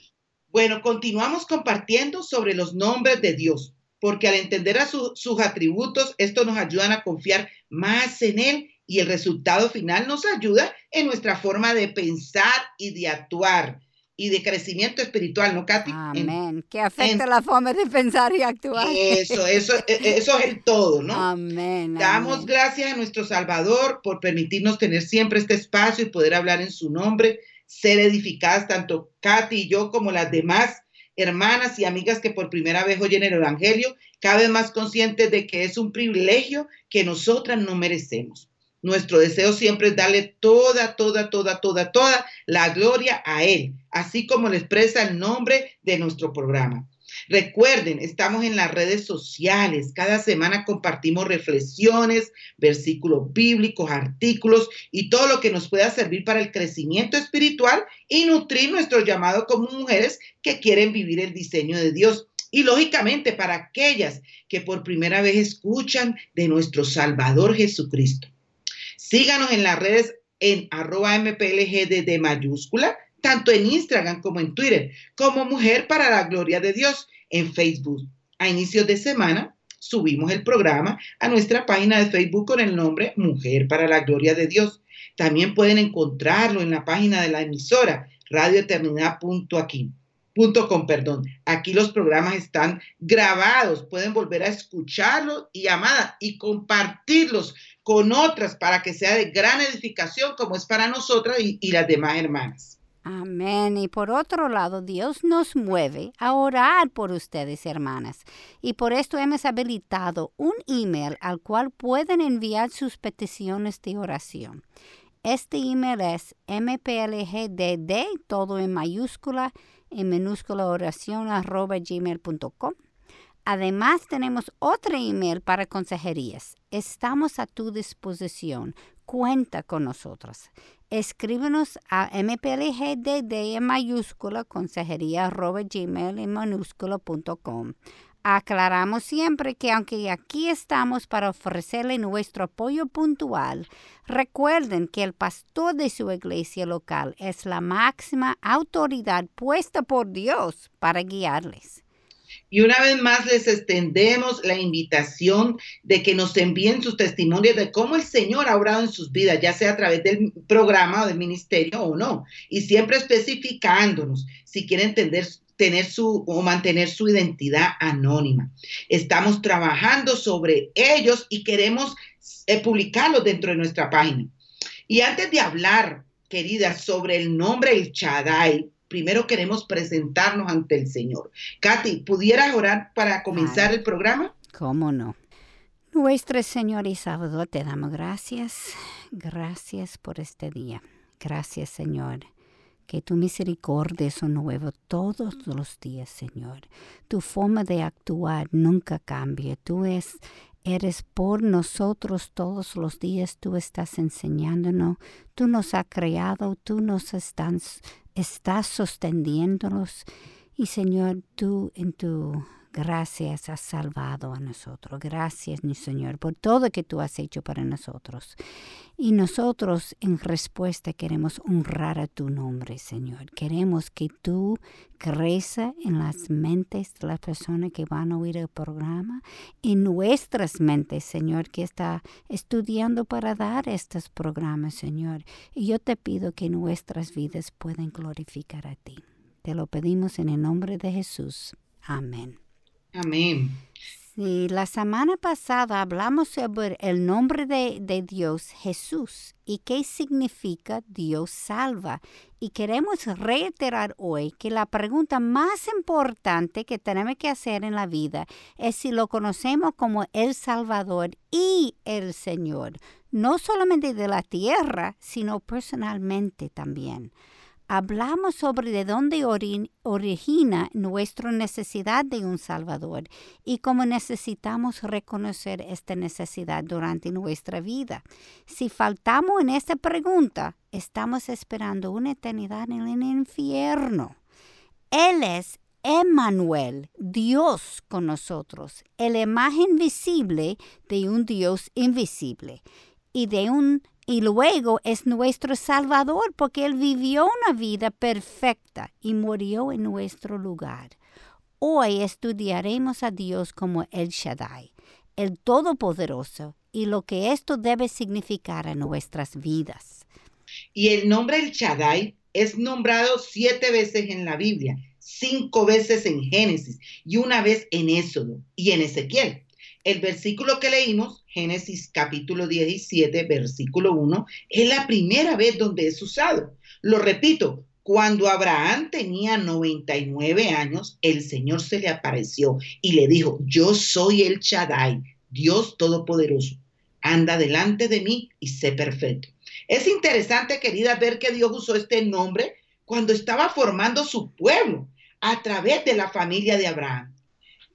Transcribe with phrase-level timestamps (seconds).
[0.49, 6.45] Bueno, continuamos compartiendo sobre los nombres de Dios, porque al entender a sus atributos, esto
[6.45, 11.35] nos ayuda a confiar más en Él y el resultado final nos ayuda en nuestra
[11.37, 13.81] forma de pensar y de actuar
[14.19, 15.91] y de crecimiento espiritual, ¿no, Katy?
[15.93, 16.65] Amén.
[16.67, 18.87] que afecta la forma de pensar y actuar.
[18.89, 21.13] Eso, eso, e, e, eso es el todo, ¿no?
[21.13, 21.93] Amén.
[21.93, 26.71] Damos gracias a nuestro Salvador por permitirnos tener siempre este espacio y poder hablar en
[26.71, 30.81] su nombre, ser edificadas tanto Katy y yo como las demás
[31.15, 35.47] hermanas y amigas que por primera vez oyen el Evangelio, cada vez más conscientes de
[35.47, 38.49] que es un privilegio que nosotras no merecemos.
[38.83, 44.27] Nuestro deseo siempre es darle toda, toda, toda, toda, toda la gloria a Él, así
[44.27, 46.87] como le expresa el nombre de nuestro programa.
[47.29, 49.91] Recuerden, estamos en las redes sociales.
[49.93, 56.39] Cada semana compartimos reflexiones, versículos bíblicos, artículos y todo lo que nos pueda servir para
[56.39, 61.91] el crecimiento espiritual y nutrir nuestro llamado como mujeres que quieren vivir el diseño de
[61.91, 62.27] Dios.
[62.49, 68.29] Y lógicamente para aquellas que por primera vez escuchan de nuestro Salvador Jesucristo.
[68.95, 75.45] Síganos en las redes en arroba mplg mayúscula, tanto en Instagram como en Twitter, como
[75.45, 78.07] Mujer para la Gloria de Dios en Facebook.
[78.39, 83.13] A inicios de semana subimos el programa a nuestra página de Facebook con el nombre
[83.15, 84.81] Mujer para la Gloria de Dios.
[85.15, 90.85] También pueden encontrarlo en la página de la emisora radioeternidad.com.
[90.85, 91.25] Perdón.
[91.45, 98.55] Aquí los programas están grabados, pueden volver a escucharlos y amada y compartirlos con otras
[98.55, 102.76] para que sea de gran edificación como es para nosotras y, las demás hermanas.
[103.07, 103.77] Amén.
[103.77, 108.25] Y por otro lado, Dios nos mueve a orar por ustedes, hermanas.
[108.61, 114.63] Y por esto hemos habilitado un email al cual pueden enviar sus peticiones de oración.
[115.23, 117.93] Este email es mplgdd,
[118.27, 119.53] todo en mayúscula,
[119.89, 122.73] en minúscula oración arroba gmail.com.
[123.49, 126.57] Además, tenemos otro email para consejerías.
[126.69, 128.75] Estamos a tu disposición.
[129.05, 130.51] Cuenta con nosotros.
[130.89, 137.75] Escríbenos a mplgdd en mayúscula consejería gmail en minúscula.com.
[138.21, 143.69] Aclaramos siempre que aunque aquí estamos para ofrecerle nuestro apoyo puntual,
[144.07, 150.69] recuerden que el pastor de su iglesia local es la máxima autoridad puesta por Dios
[150.79, 151.86] para guiarles.
[152.49, 157.71] Y una vez más les extendemos la invitación de que nos envíen sus testimonios de
[157.71, 161.07] cómo el Señor ha obrado en sus vidas, ya sea a través del programa o
[161.07, 162.25] del ministerio o no.
[162.49, 168.51] Y siempre especificándonos si quieren entender tener su o mantener su identidad anónima.
[168.87, 171.95] Estamos trabajando sobre ellos y queremos
[172.45, 174.27] eh, publicarlos dentro de nuestra página.
[174.87, 180.87] Y antes de hablar, queridas, sobre el nombre El Chadai, primero queremos presentarnos ante el
[180.87, 181.31] Señor.
[181.59, 184.33] Katy, ¿pudieras orar para comenzar el programa?
[184.57, 185.15] ¿Cómo no?
[185.93, 188.73] Nuestro Señor y Salvador, te damos gracias.
[189.11, 190.81] Gracias por este día.
[191.19, 192.19] Gracias, Señor.
[192.85, 196.61] Que tu misericordia son nuevos todos los días, Señor.
[197.07, 199.55] Tu forma de actuar nunca cambia.
[199.55, 200.19] Tú es,
[200.63, 203.37] eres por nosotros todos los días.
[203.39, 204.97] Tú estás enseñándonos.
[205.35, 206.55] Tú nos has creado.
[206.63, 207.81] Tú nos estás
[208.21, 210.05] estás sosteniéndolos.
[210.55, 212.45] Y Señor, tú en tu
[212.77, 214.99] Gracias, has salvado a nosotros.
[214.99, 218.35] Gracias, mi Señor, por todo que tú has hecho para nosotros.
[218.95, 223.31] Y nosotros en respuesta queremos honrar a tu nombre, Señor.
[223.31, 224.59] Queremos que tú
[224.99, 229.23] crezca en las mentes de las personas que van a oír el programa,
[229.63, 235.23] en nuestras mentes, Señor, que está estudiando para dar estos programas, Señor.
[235.55, 239.03] Y yo te pido que nuestras vidas puedan glorificar a ti.
[239.41, 241.57] Te lo pedimos en el nombre de Jesús.
[241.81, 242.37] Amén.
[242.93, 243.51] Amén.
[244.17, 250.81] Sí, la semana pasada hablamos sobre el nombre de, de, Dios, Jesús, y qué significa
[250.87, 252.01] Dios salva.
[252.39, 257.85] Y queremos reiterar hoy que la pregunta más importante que tenemos que hacer en la
[257.85, 258.25] vida
[258.57, 262.79] es si lo conocemos como el Salvador y el Señor,
[263.11, 267.11] no solamente de la tierra, sino personalmente también
[267.67, 273.03] hablamos sobre de dónde origina nuestra necesidad de un Salvador
[273.43, 278.03] y cómo necesitamos reconocer esta necesidad durante nuestra vida.
[278.45, 284.15] Si faltamos en esta pregunta, estamos esperando una eternidad en el infierno.
[284.89, 290.57] Él es Emmanuel, Dios con nosotros, la imagen visible
[290.89, 292.61] de un Dios invisible
[293.13, 299.13] y de un y luego es nuestro Salvador porque Él vivió una vida perfecta y
[299.13, 300.91] murió en nuestro lugar.
[301.59, 304.71] Hoy estudiaremos a Dios como el Shaddai,
[305.17, 310.05] el Todopoderoso, y lo que esto debe significar a nuestras vidas.
[310.73, 316.21] Y el nombre El Shaddai es nombrado siete veces en la Biblia, cinco veces en
[316.21, 319.46] Génesis y una vez en Éxodo y en Ezequiel.
[319.87, 326.01] El versículo que leímos, Génesis capítulo 17, versículo 1, es la primera vez donde es
[326.01, 326.57] usado.
[326.81, 333.39] Lo repito, cuando Abraham tenía 99 años, el Señor se le apareció y le dijo,
[333.45, 336.57] yo soy el Shaddai, Dios Todopoderoso.
[336.99, 339.29] Anda delante de mí y sé perfecto.
[339.69, 344.89] Es interesante, querida, ver que Dios usó este nombre cuando estaba formando su pueblo
[345.21, 347.16] a través de la familia de Abraham.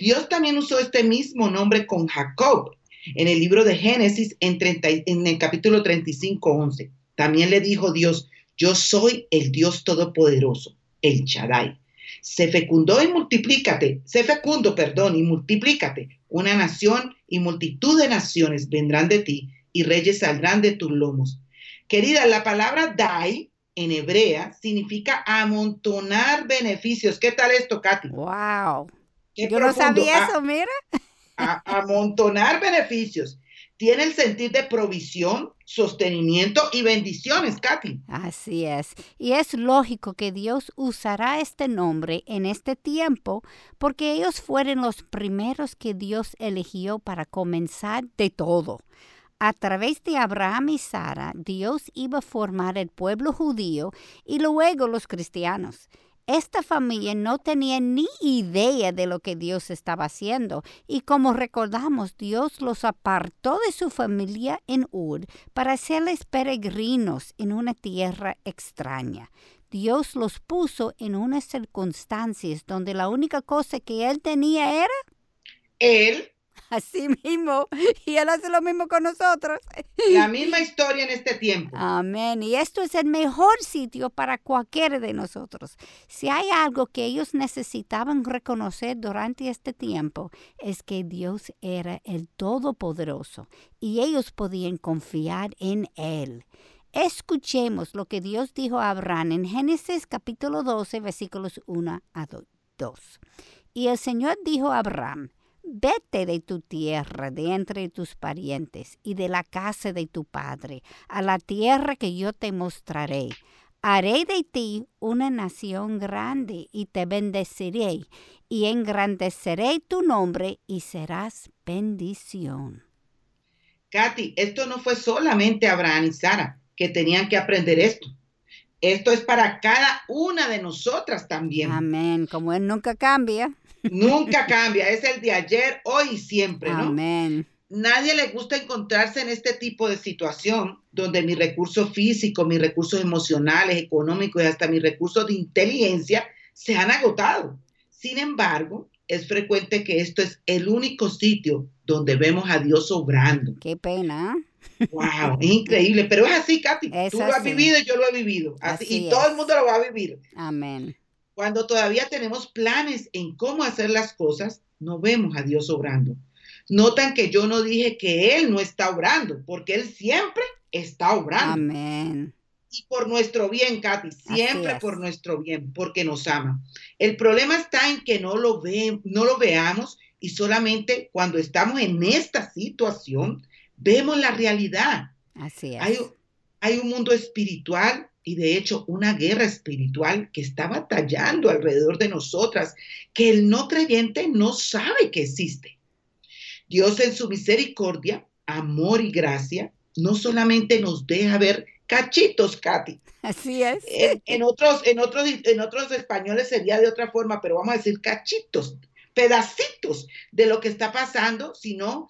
[0.02, 2.72] Dios también usó este mismo nombre con Jacob
[3.14, 6.90] en el libro de Génesis en, en el capítulo 35, 11.
[7.14, 11.78] También le dijo Dios, yo soy el Dios Todopoderoso, el Shaddai.
[12.20, 16.08] Se fecundó y multiplícate, se fecundo, perdón, y multiplícate.
[16.28, 21.38] Una nación y multitud de naciones vendrán de ti y reyes saldrán de tus lomos.
[21.86, 27.20] Querida, la palabra dai en hebrea significa amontonar beneficios.
[27.20, 28.08] ¿Qué tal esto, Katy?
[28.08, 28.88] Wow.
[29.34, 30.66] Yo no sabía eso, mira.
[31.36, 33.38] amontonar beneficios.
[33.76, 38.02] Tiene el sentido de provisión, sostenimiento y bendiciones, Katy.
[38.06, 38.92] Así es.
[39.18, 43.42] Y es lógico que Dios usará este nombre en este tiempo
[43.78, 48.78] porque ellos fueron los primeros que Dios eligió para comenzar de todo.
[49.40, 53.90] A través de Abraham y Sara, Dios iba a formar el pueblo judío
[54.24, 55.88] y luego los cristianos.
[56.26, 62.16] Esta familia no tenía ni idea de lo que Dios estaba haciendo y como recordamos,
[62.16, 69.30] Dios los apartó de su familia en Ur para hacerles peregrinos en una tierra extraña.
[69.70, 74.94] Dios los puso en unas circunstancias donde la única cosa que él tenía era...
[75.80, 76.30] Él
[76.72, 77.68] Así mismo.
[78.06, 79.58] Y Él hace lo mismo con nosotros.
[80.10, 81.76] La misma historia en este tiempo.
[81.76, 82.42] Amén.
[82.42, 85.76] Y esto es el mejor sitio para cualquiera de nosotros.
[86.08, 92.28] Si hay algo que ellos necesitaban reconocer durante este tiempo, es que Dios era el
[92.28, 93.48] Todopoderoso
[93.78, 96.46] y ellos podían confiar en Él.
[96.92, 102.26] Escuchemos lo que Dios dijo a Abraham en Génesis capítulo 12, versículos 1 a
[102.78, 103.20] 2.
[103.74, 105.30] Y el Señor dijo a Abraham,
[105.74, 110.82] Vete de tu tierra, de entre tus parientes y de la casa de tu padre,
[111.08, 113.30] a la tierra que yo te mostraré.
[113.80, 118.00] Haré de ti una nación grande y te bendeciré
[118.50, 122.84] y engrandeceré tu nombre y serás bendición.
[123.88, 128.08] Katy, esto no fue solamente Abraham y Sara que tenían que aprender esto.
[128.82, 131.70] Esto es para cada una de nosotras también.
[131.70, 132.26] Amén.
[132.26, 133.52] Como Él nunca cambia.
[133.84, 136.88] Nunca cambia, es el de ayer, hoy y siempre, ¿no?
[136.88, 137.46] Amén.
[137.68, 143.00] Nadie le gusta encontrarse en este tipo de situación donde mi recurso físico, mis recursos
[143.00, 147.56] emocionales, económicos y hasta mis recursos de inteligencia se han agotado.
[147.88, 153.54] Sin embargo, es frecuente que esto es el único sitio donde vemos a Dios obrando.
[153.60, 154.36] Qué pena.
[154.90, 156.90] Wow, es increíble, pero es así, Katy.
[157.10, 158.56] Tú lo has vivido y yo lo he vivido.
[158.60, 160.18] Así, y todo el mundo lo va a vivir.
[160.34, 160.96] Amén.
[161.34, 166.16] Cuando todavía tenemos planes en cómo hacer las cosas, no vemos a Dios obrando.
[166.68, 171.54] Notan que yo no dije que Él no está obrando, porque Él siempre está obrando.
[171.54, 172.34] Amén.
[172.70, 176.60] Y por nuestro bien, Katy, siempre por nuestro bien, porque nos ama.
[176.98, 181.80] El problema está en que no lo, ve, no lo veamos y solamente cuando estamos
[181.80, 183.46] en esta situación
[183.82, 185.10] vemos la realidad.
[185.34, 185.82] Así es.
[185.82, 185.98] Hay,
[186.60, 192.08] hay un mundo espiritual y de hecho una guerra espiritual que está batallando alrededor de
[192.08, 192.74] nosotras,
[193.12, 195.78] que el no creyente no sabe que existe.
[196.68, 203.00] Dios en su misericordia, amor y gracia, no solamente nos deja ver cachitos, Katy.
[203.22, 203.84] Así es.
[203.86, 208.00] En, otros, en, otros, en otros españoles sería de otra forma, pero vamos a decir
[208.00, 208.78] cachitos,
[209.14, 212.08] pedacitos de lo que está pasando, sino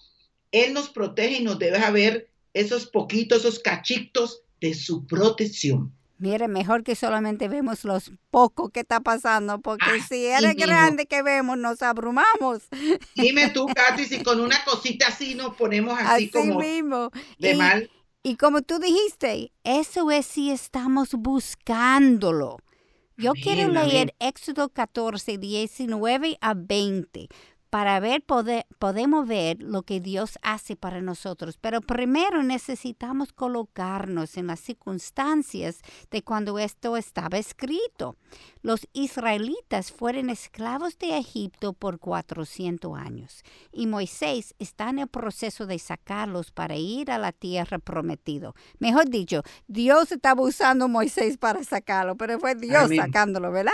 [0.53, 5.93] Él nos protege y nos deja ver esos poquitos, esos cachitos de su protección.
[6.19, 11.21] Mire, mejor que solamente vemos los pocos que está pasando, porque si eres grande que
[11.21, 12.63] vemos, nos abrumamos.
[13.17, 17.11] Dime tú, Katy, si con una cosita así nos ponemos así, como mismo.
[17.41, 17.91] de mal.
[18.23, 22.59] Y como tú dijiste, eso es si estamos buscándolo.
[23.17, 27.29] Yo quiero leer Éxodo 14, 19 a 20,
[27.73, 28.23] para ver,
[28.79, 31.57] podemos ver lo que Dios hace para nosotros.
[31.59, 38.17] Pero primero necesitamos colocarnos en las circunstancias de cuando esto estaba escrito.
[38.61, 45.65] Los israelitas fueron esclavos de Egipto por 400 años y Moisés está en el proceso
[45.65, 48.53] de sacarlos para ir a la tierra prometida.
[48.81, 53.73] Mejor dicho, Dios estaba usando a Moisés para sacarlo, pero fue Dios sacándolo, ¿verdad?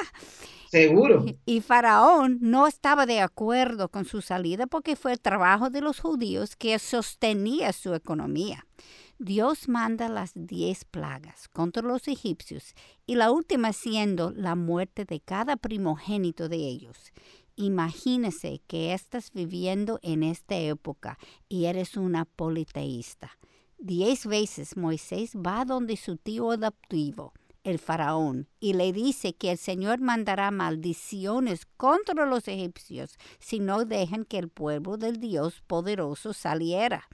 [0.70, 1.24] Seguro.
[1.46, 6.00] Y Faraón no estaba de acuerdo con su salida porque fue el trabajo de los
[6.00, 8.66] judíos que sostenía su economía.
[9.18, 12.74] Dios manda las diez plagas contra los egipcios
[13.06, 17.12] y la última siendo la muerte de cada primogénito de ellos.
[17.56, 23.38] Imagínese que estás viviendo en esta época y eres una politeísta.
[23.78, 27.32] Diez veces Moisés va donde su tío adoptivo
[27.64, 33.84] el faraón y le dice que el Señor mandará maldiciones contra los egipcios si no
[33.84, 37.08] dejan que el pueblo del Dios poderoso saliera.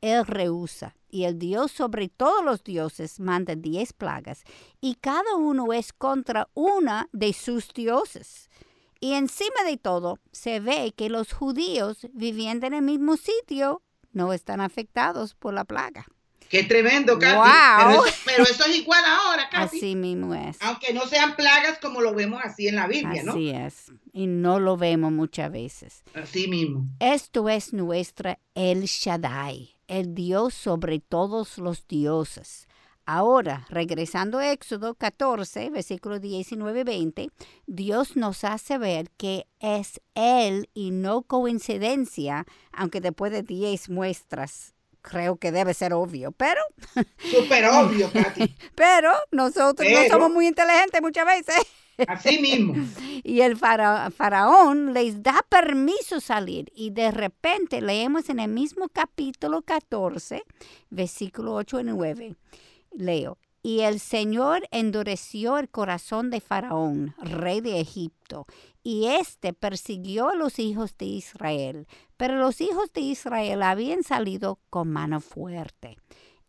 [0.00, 4.44] Él rehúsa y el Dios sobre todos los dioses manda diez plagas
[4.80, 8.48] y cada uno es contra una de sus dioses.
[9.00, 14.32] Y encima de todo se ve que los judíos viviendo en el mismo sitio no
[14.32, 16.06] están afectados por la plaga.
[16.48, 17.36] Qué tremendo, Katy.
[18.24, 19.76] Pero, eso, es igual ahora, Katy.
[19.76, 20.56] Así mismo es.
[20.60, 23.32] Aunque no sean plagas como lo vemos así en la Biblia, ¿no?
[23.32, 23.92] Así es.
[24.12, 26.02] Y no lo vemos muchas veces.
[26.14, 26.86] Así mismo.
[27.00, 32.68] Esto es nuestra El Shaddai, el Dios sobre todos los dioses.
[33.08, 37.30] Ahora, regresando a Éxodo 14, versículo 19-20,
[37.68, 44.75] Dios nos hace ver que es Él y no coincidencia, aunque después de 10 muestras
[45.08, 46.60] creo que debe ser obvio, pero...
[47.18, 48.56] Súper obvio, Katy.
[48.74, 51.56] pero nosotros no somos muy inteligentes muchas veces.
[52.08, 52.74] Así mismo.
[53.22, 59.62] Y el faraón les da permiso salir y de repente leemos en el mismo capítulo
[59.62, 60.44] 14,
[60.90, 62.36] versículo 8 y 9.
[62.92, 68.46] Leo, y el Señor endureció el corazón de Faraón, rey de Egipto,
[68.84, 71.88] y éste persiguió a los hijos de Israel.
[72.16, 75.96] Pero los hijos de Israel habían salido con mano fuerte.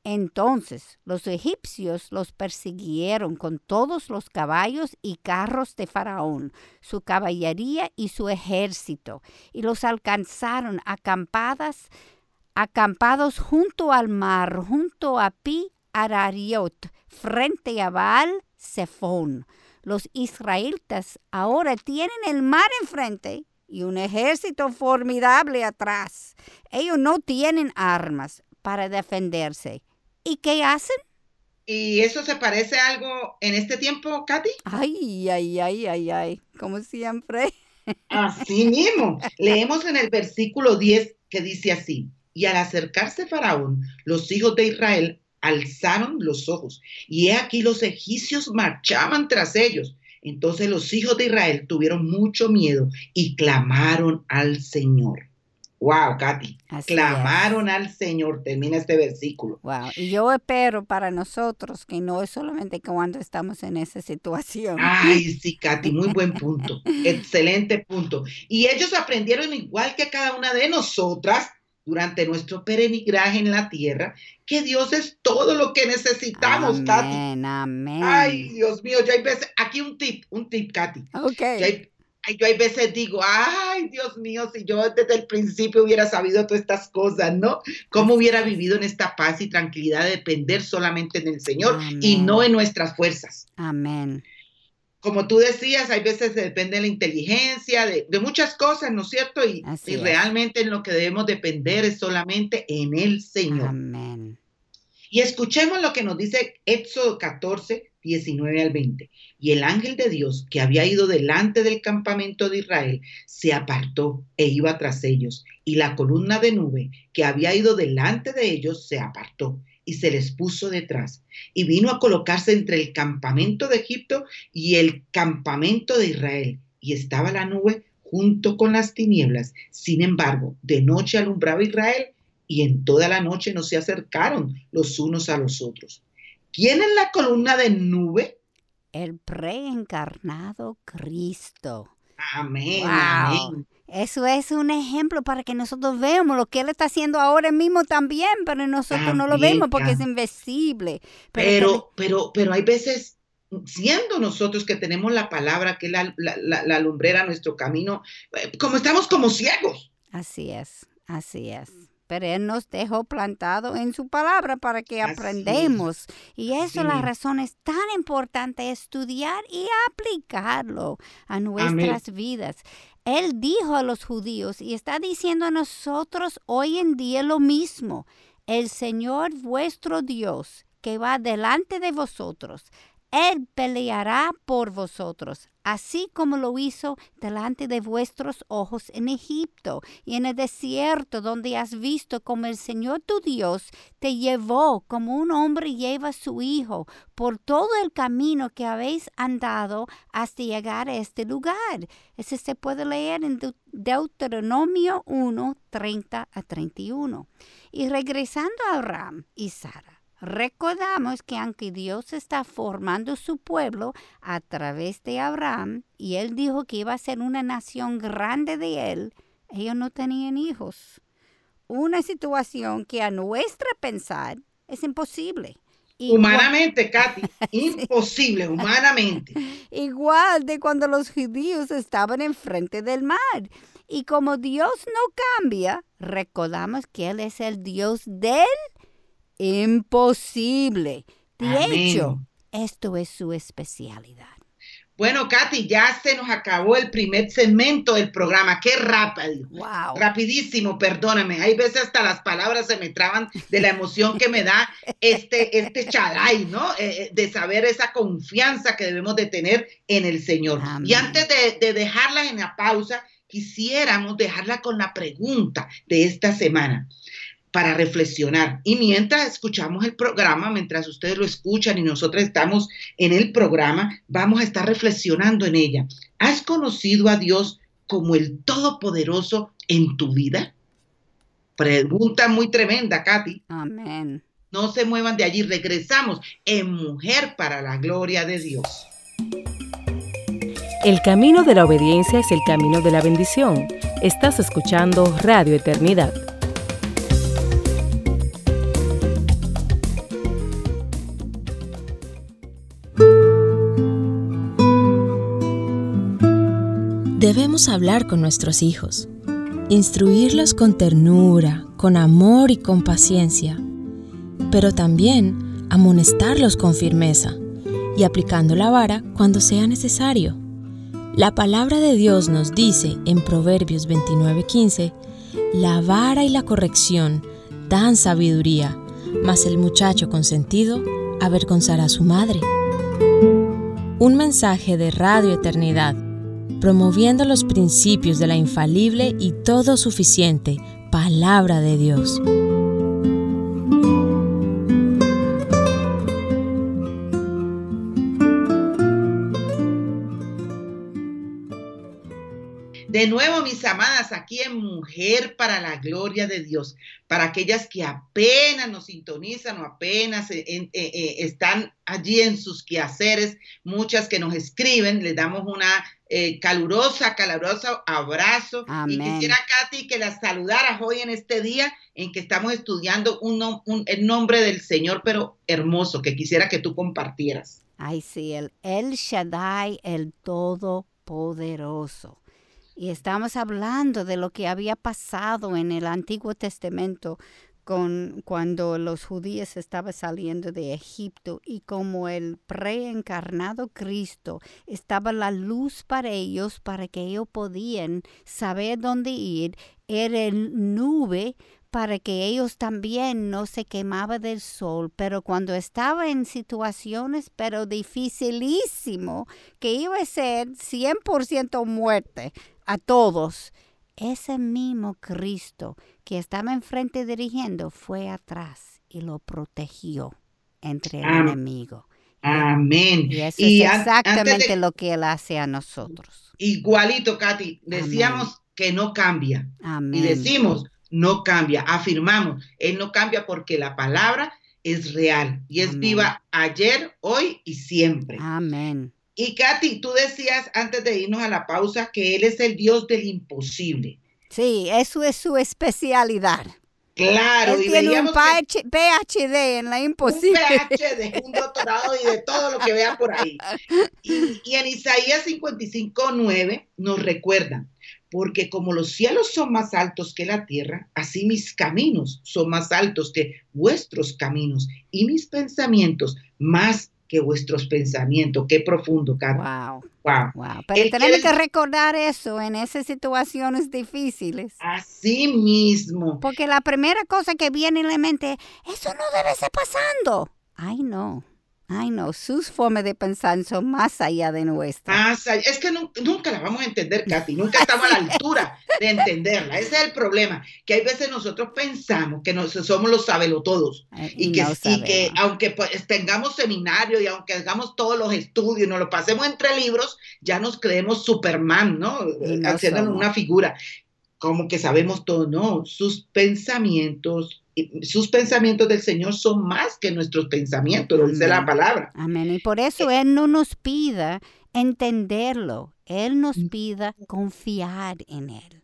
[0.04, 7.92] Entonces los egipcios los persiguieron con todos los caballos y carros de Faraón, su caballería
[7.96, 11.90] y su ejército, y los alcanzaron acampadas,
[12.54, 19.46] acampados junto al mar, junto a Pi Arariot, frente a Baal Zephon.
[19.84, 26.36] Los israelitas ahora tienen el mar enfrente y un ejército formidable atrás.
[26.72, 29.82] Ellos no tienen armas para defenderse.
[30.24, 30.98] ¿Y qué hacen?
[31.66, 34.50] ¿Y eso se parece a algo en este tiempo, Katy?
[34.64, 37.54] Ay, ay, ay, ay, ay, como siempre.
[38.10, 39.20] Así mismo.
[39.38, 44.68] Leemos en el versículo 10 que dice así, y al acercarse Faraón, los hijos de
[44.68, 49.96] Israel alzaron los ojos, y he aquí los egipcios marchaban tras ellos.
[50.22, 55.28] Entonces los hijos de Israel tuvieron mucho miedo y clamaron al Señor.
[55.80, 56.58] Wow, Katy.
[56.88, 58.42] clamaron al Señor.
[58.44, 59.60] Termina este versículo.
[59.62, 59.92] Wow.
[59.96, 64.78] Y yo espero para nosotros que no es solamente cuando estamos en esa situación.
[64.80, 66.82] Ay, sí, Katy, muy buen punto.
[67.06, 68.24] Excelente punto.
[68.48, 71.52] Y ellos aprendieron igual que cada una de nosotras
[71.88, 74.14] durante nuestro peregrinaje en la tierra
[74.46, 78.02] que Dios es todo lo que necesitamos, amén, Amén.
[78.04, 81.02] Ay, Dios mío, yo hay veces, aquí un tip, un tip, Katy.
[81.14, 81.40] Ok.
[81.40, 86.06] Yo hay, yo hay veces digo, ay, Dios mío, si yo desde el principio hubiera
[86.06, 87.62] sabido todas estas cosas, ¿no?
[87.90, 92.18] ¿Cómo hubiera vivido en esta paz y tranquilidad de depender solamente en el Señor y
[92.18, 93.48] no en nuestras fuerzas?
[93.56, 94.24] Amén.
[95.00, 99.04] Como tú decías, hay veces se depende de la inteligencia, de, de muchas cosas, ¿no
[99.04, 99.48] es cierto?
[99.48, 100.02] Y, Así y es.
[100.02, 103.70] realmente en lo que debemos depender es solamente en el Señor.
[103.70, 104.40] Amén.
[105.10, 109.10] Y escuchemos lo que nos dice Éxodo 14, 19 al 20.
[109.40, 114.26] Y el ángel de Dios que había ido delante del campamento de Israel se apartó
[114.36, 115.46] e iba tras ellos.
[115.64, 120.12] Y la columna de nube que había ido delante de ellos se apartó y se
[120.12, 121.24] les puso detrás.
[121.54, 126.60] Y vino a colocarse entre el campamento de Egipto y el campamento de Israel.
[126.82, 129.54] Y estaba la nube junto con las tinieblas.
[129.72, 132.08] Sin embargo, de noche alumbraba Israel
[132.48, 136.04] y en toda la noche no se acercaron los unos a los otros.
[136.52, 138.40] ¿Quién es la columna de nube?
[138.92, 141.88] El preencarnado Cristo.
[142.34, 142.90] Amén, Wow.
[142.90, 143.68] amén.
[143.88, 147.86] Eso es un ejemplo para que nosotros veamos lo que Él está haciendo ahora mismo
[147.86, 151.02] también, pero nosotros no lo vemos porque es invisible.
[151.32, 153.18] Pero, pero, pero hay veces,
[153.66, 158.02] siendo nosotros que tenemos la palabra, que es la, la, la, la lumbrera, nuestro camino,
[158.34, 159.92] eh, como estamos como ciegos.
[160.12, 161.72] Así es, así es.
[162.08, 165.18] Pero Él nos dejó plantado en su palabra para que Así es.
[165.20, 166.06] aprendemos.
[166.36, 172.58] Y eso es la razón es tan importante estudiar y aplicarlo a nuestras vidas.
[173.08, 178.06] Él dijo a los judíos y está diciendo a nosotros hoy en día lo mismo.
[178.48, 182.66] El Señor vuestro Dios que va delante de vosotros,
[183.12, 190.16] Él peleará por vosotros, así como lo hizo delante de vuestros ojos en Egipto y
[190.16, 193.70] en el desierto, donde has visto como el Señor tu Dios
[194.00, 199.10] te llevó como un hombre lleva a su hijo por todo el camino que habéis
[199.18, 201.88] andado hasta llegar a este lugar.
[202.16, 207.28] Ese se puede leer en Deut- Deuteronomio 1, 30 a 31.
[207.72, 214.40] Y regresando a Abraham y Sara, recordamos que aunque Dios está formando su pueblo a
[214.42, 219.14] través de Abraham, y él dijo que iba a ser una nación grande de él,
[219.50, 221.02] ellos no tenían hijos.
[221.68, 225.58] Una situación que a nuestra pensar es imposible.
[226.00, 229.34] Igual- Humanamente, Katy, imposible, humanamente.
[229.72, 233.18] igual de cuando los judíos estaban enfrente del mar.
[233.88, 238.46] Y como Dios no cambia, recordamos que Él es el Dios del
[239.38, 241.06] imposible.
[241.38, 241.72] De Amén.
[241.74, 242.20] hecho,
[242.52, 244.38] esto es su especialidad.
[244.98, 248.60] Bueno, Katy, ya se nos acabó el primer segmento del programa.
[248.60, 249.48] Qué rápido.
[249.52, 249.96] ¡Wow!
[249.96, 251.40] Rapidísimo, perdóname.
[251.40, 254.68] Hay veces hasta las palabras se me traban de la emoción que me da
[255.00, 256.72] este, este charay, ¿no?
[256.80, 260.62] Eh, eh, de saber esa confianza que debemos de tener en el Señor.
[260.64, 260.90] Amén.
[260.90, 266.34] Y antes de, de dejarla en la pausa, quisiéramos dejarla con la pregunta de esta
[266.34, 266.88] semana
[267.58, 268.62] para reflexionar.
[268.64, 274.00] Y mientras escuchamos el programa, mientras ustedes lo escuchan y nosotros estamos en el programa,
[274.08, 275.88] vamos a estar reflexionando en ella.
[276.20, 280.54] ¿Has conocido a Dios como el Todopoderoso en tu vida?
[281.56, 283.42] Pregunta muy tremenda, Katy.
[283.48, 284.22] Amén.
[284.52, 285.42] No se muevan de allí.
[285.42, 288.68] Regresamos en Mujer para la Gloria de Dios.
[290.84, 293.68] El camino de la obediencia es el camino de la bendición.
[294.04, 296.37] Estás escuchando Radio Eternidad.
[307.28, 309.10] Debemos hablar con nuestros hijos,
[309.68, 313.60] instruirlos con ternura, con amor y con paciencia,
[314.50, 317.36] pero también amonestarlos con firmeza
[317.98, 320.38] y aplicando la vara cuando sea necesario.
[321.18, 324.94] La palabra de Dios nos dice en Proverbios 29:15,
[325.54, 327.24] la vara y la corrección
[327.68, 328.78] dan sabiduría,
[329.26, 330.82] mas el muchacho consentido
[331.20, 332.40] avergonzará a su madre.
[334.00, 336.07] Un mensaje de Radio Eternidad
[336.62, 340.58] promoviendo los principios de la infalible y todo suficiente
[340.92, 342.22] palabra de Dios.
[352.98, 357.84] De nuevo, mis amadas, aquí en Mujer para la Gloria de Dios, para aquellas que
[357.84, 364.18] apenas nos sintonizan o apenas eh, eh, eh, están allí en sus quehaceres, muchas que
[364.18, 365.68] nos escriben, les damos una
[366.10, 368.66] eh, calurosa, caluroso abrazo.
[368.88, 373.64] Y quisiera, Katy, que la saludaras hoy en este día en que estamos estudiando un,
[373.86, 377.62] el nombre del Señor, pero hermoso, que quisiera que tú compartieras.
[377.78, 382.22] Ay, sí, el El Shaddai, el Todopoderoso.
[382.76, 387.18] Y estamos hablando de lo que había pasado en el Antiguo Testamento
[387.68, 395.32] con, cuando los judíos estaban saliendo de Egipto y como el preencarnado Cristo estaba la
[395.32, 399.58] luz para ellos, para que ellos podían saber dónde ir,
[399.90, 401.36] era nube
[401.70, 407.66] para que ellos también no se quemaban del sol, pero cuando estaba en situaciones pero
[407.66, 409.28] dificilísimo,
[409.60, 412.32] que iba a ser 100% muerte
[412.66, 413.52] a todos,
[413.98, 420.14] ese mismo Cristo que estaba enfrente dirigiendo fue atrás y lo protegió
[420.62, 421.88] entre el enemigo.
[422.22, 423.08] Amén.
[423.10, 426.34] Y eso es exactamente lo que Él hace a nosotros.
[426.38, 427.62] Igualito, Katy.
[427.66, 429.50] Decíamos que no cambia.
[429.92, 431.62] Y decimos, no cambia.
[431.62, 434.34] Afirmamos, Él no cambia porque la palabra
[434.64, 438.18] es real y es viva ayer, hoy y siempre.
[438.20, 438.94] Amén.
[439.20, 442.86] Y Katy, tú decías antes de irnos a la pausa que Él es el Dios
[442.86, 444.00] del imposible.
[444.30, 446.46] Sí, eso es su especialidad.
[446.94, 450.40] Claro, Él tiene un PhD en la imposible.
[450.40, 453.40] Un PhD, un doctorado y de todo lo que vea por ahí.
[454.04, 457.72] Y, y en Isaías 55, 9 nos recuerdan,
[458.12, 462.72] porque como los cielos son más altos que la tierra, así mis caminos son más
[462.72, 468.46] altos que vuestros caminos y mis pensamientos más que vuestros pensamientos.
[468.48, 469.46] Qué profundo, Carlos.
[469.46, 470.32] Wow.
[470.36, 470.64] Wow.
[470.68, 474.54] Pero tenemos que recordar eso en esas situaciones difíciles.
[474.60, 476.20] Así mismo.
[476.20, 478.38] Porque la primera cosa que viene en la mente,
[478.72, 480.30] eso no debe ser pasando.
[480.56, 481.24] Ay, no.
[481.70, 485.28] Ay, no, sus formas de pensar son más allá de nuestras.
[485.28, 487.36] Es que nunca la vamos a entender, Katy.
[487.36, 489.60] Nunca estamos a la altura de entenderla.
[489.60, 490.46] Ese es el problema.
[490.66, 493.86] Que hay veces nosotros pensamos que somos los sabelotodos.
[493.98, 498.66] Eh, y, que, y que aunque pues, tengamos seminario y aunque hagamos todos los estudios
[498.66, 502.00] y nos lo pasemos entre libros, ya nos creemos Superman, ¿no?
[502.46, 503.58] Haciendo una figura.
[504.20, 505.28] Como que sabemos todo.
[505.28, 507.44] No, sus pensamientos
[507.82, 511.92] sus pensamientos del Señor son más que nuestros pensamientos, lo dice la palabra.
[511.96, 512.34] Amén.
[512.34, 514.22] Y por eso Él no nos pida
[514.54, 516.48] entenderlo, Él nos mm.
[516.50, 518.64] pida confiar en Él.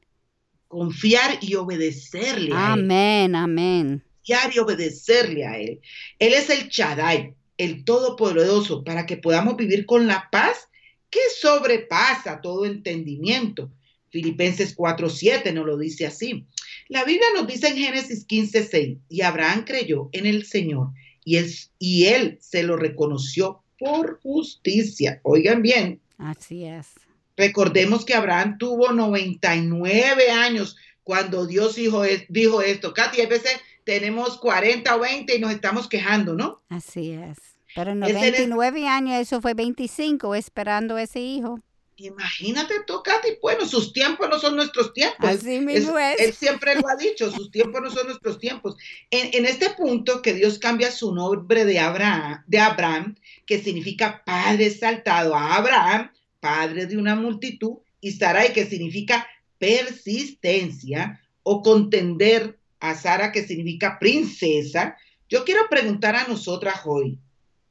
[0.67, 2.81] Confiar y obedecerle a Él.
[2.81, 4.03] Amén, amén.
[4.17, 5.81] Confiar y obedecerle a Él.
[6.19, 10.67] Él es el Chadai, el Todopoderoso, para que podamos vivir con la paz
[11.09, 13.71] que sobrepasa todo entendimiento.
[14.09, 16.47] Filipenses 4:7 nos lo dice así.
[16.93, 20.89] La Biblia nos dice en Génesis 15:6, y Abraham creyó en el Señor
[21.25, 25.19] y él, y él se lo reconoció por justicia.
[25.23, 26.01] Oigan bien.
[26.19, 26.91] Así es.
[27.35, 32.93] Recordemos que Abraham tuvo 99 años cuando Dios dijo, dijo esto.
[32.93, 33.53] Katy, a veces
[33.85, 36.61] tenemos 40 o 20 y nos estamos quejando, ¿no?
[36.69, 37.39] Así es.
[37.73, 41.59] Pero en 99 años, eso fue 25 esperando ese hijo.
[41.97, 45.29] Imagínate tú, Katy, bueno, sus tiempos no son nuestros tiempos.
[45.29, 48.75] Así mismo es, Él siempre lo ha dicho, sus tiempos no son nuestros tiempos.
[49.11, 54.65] En, este punto que Dios cambia su nombre de Abraham, de Abraham, que significa padre
[54.67, 59.27] exaltado, a Abraham, padre de una multitud, y Sarai, que significa
[59.59, 64.97] persistencia, o contender a Sara, que significa princesa,
[65.29, 67.19] yo quiero preguntar a nosotras hoy,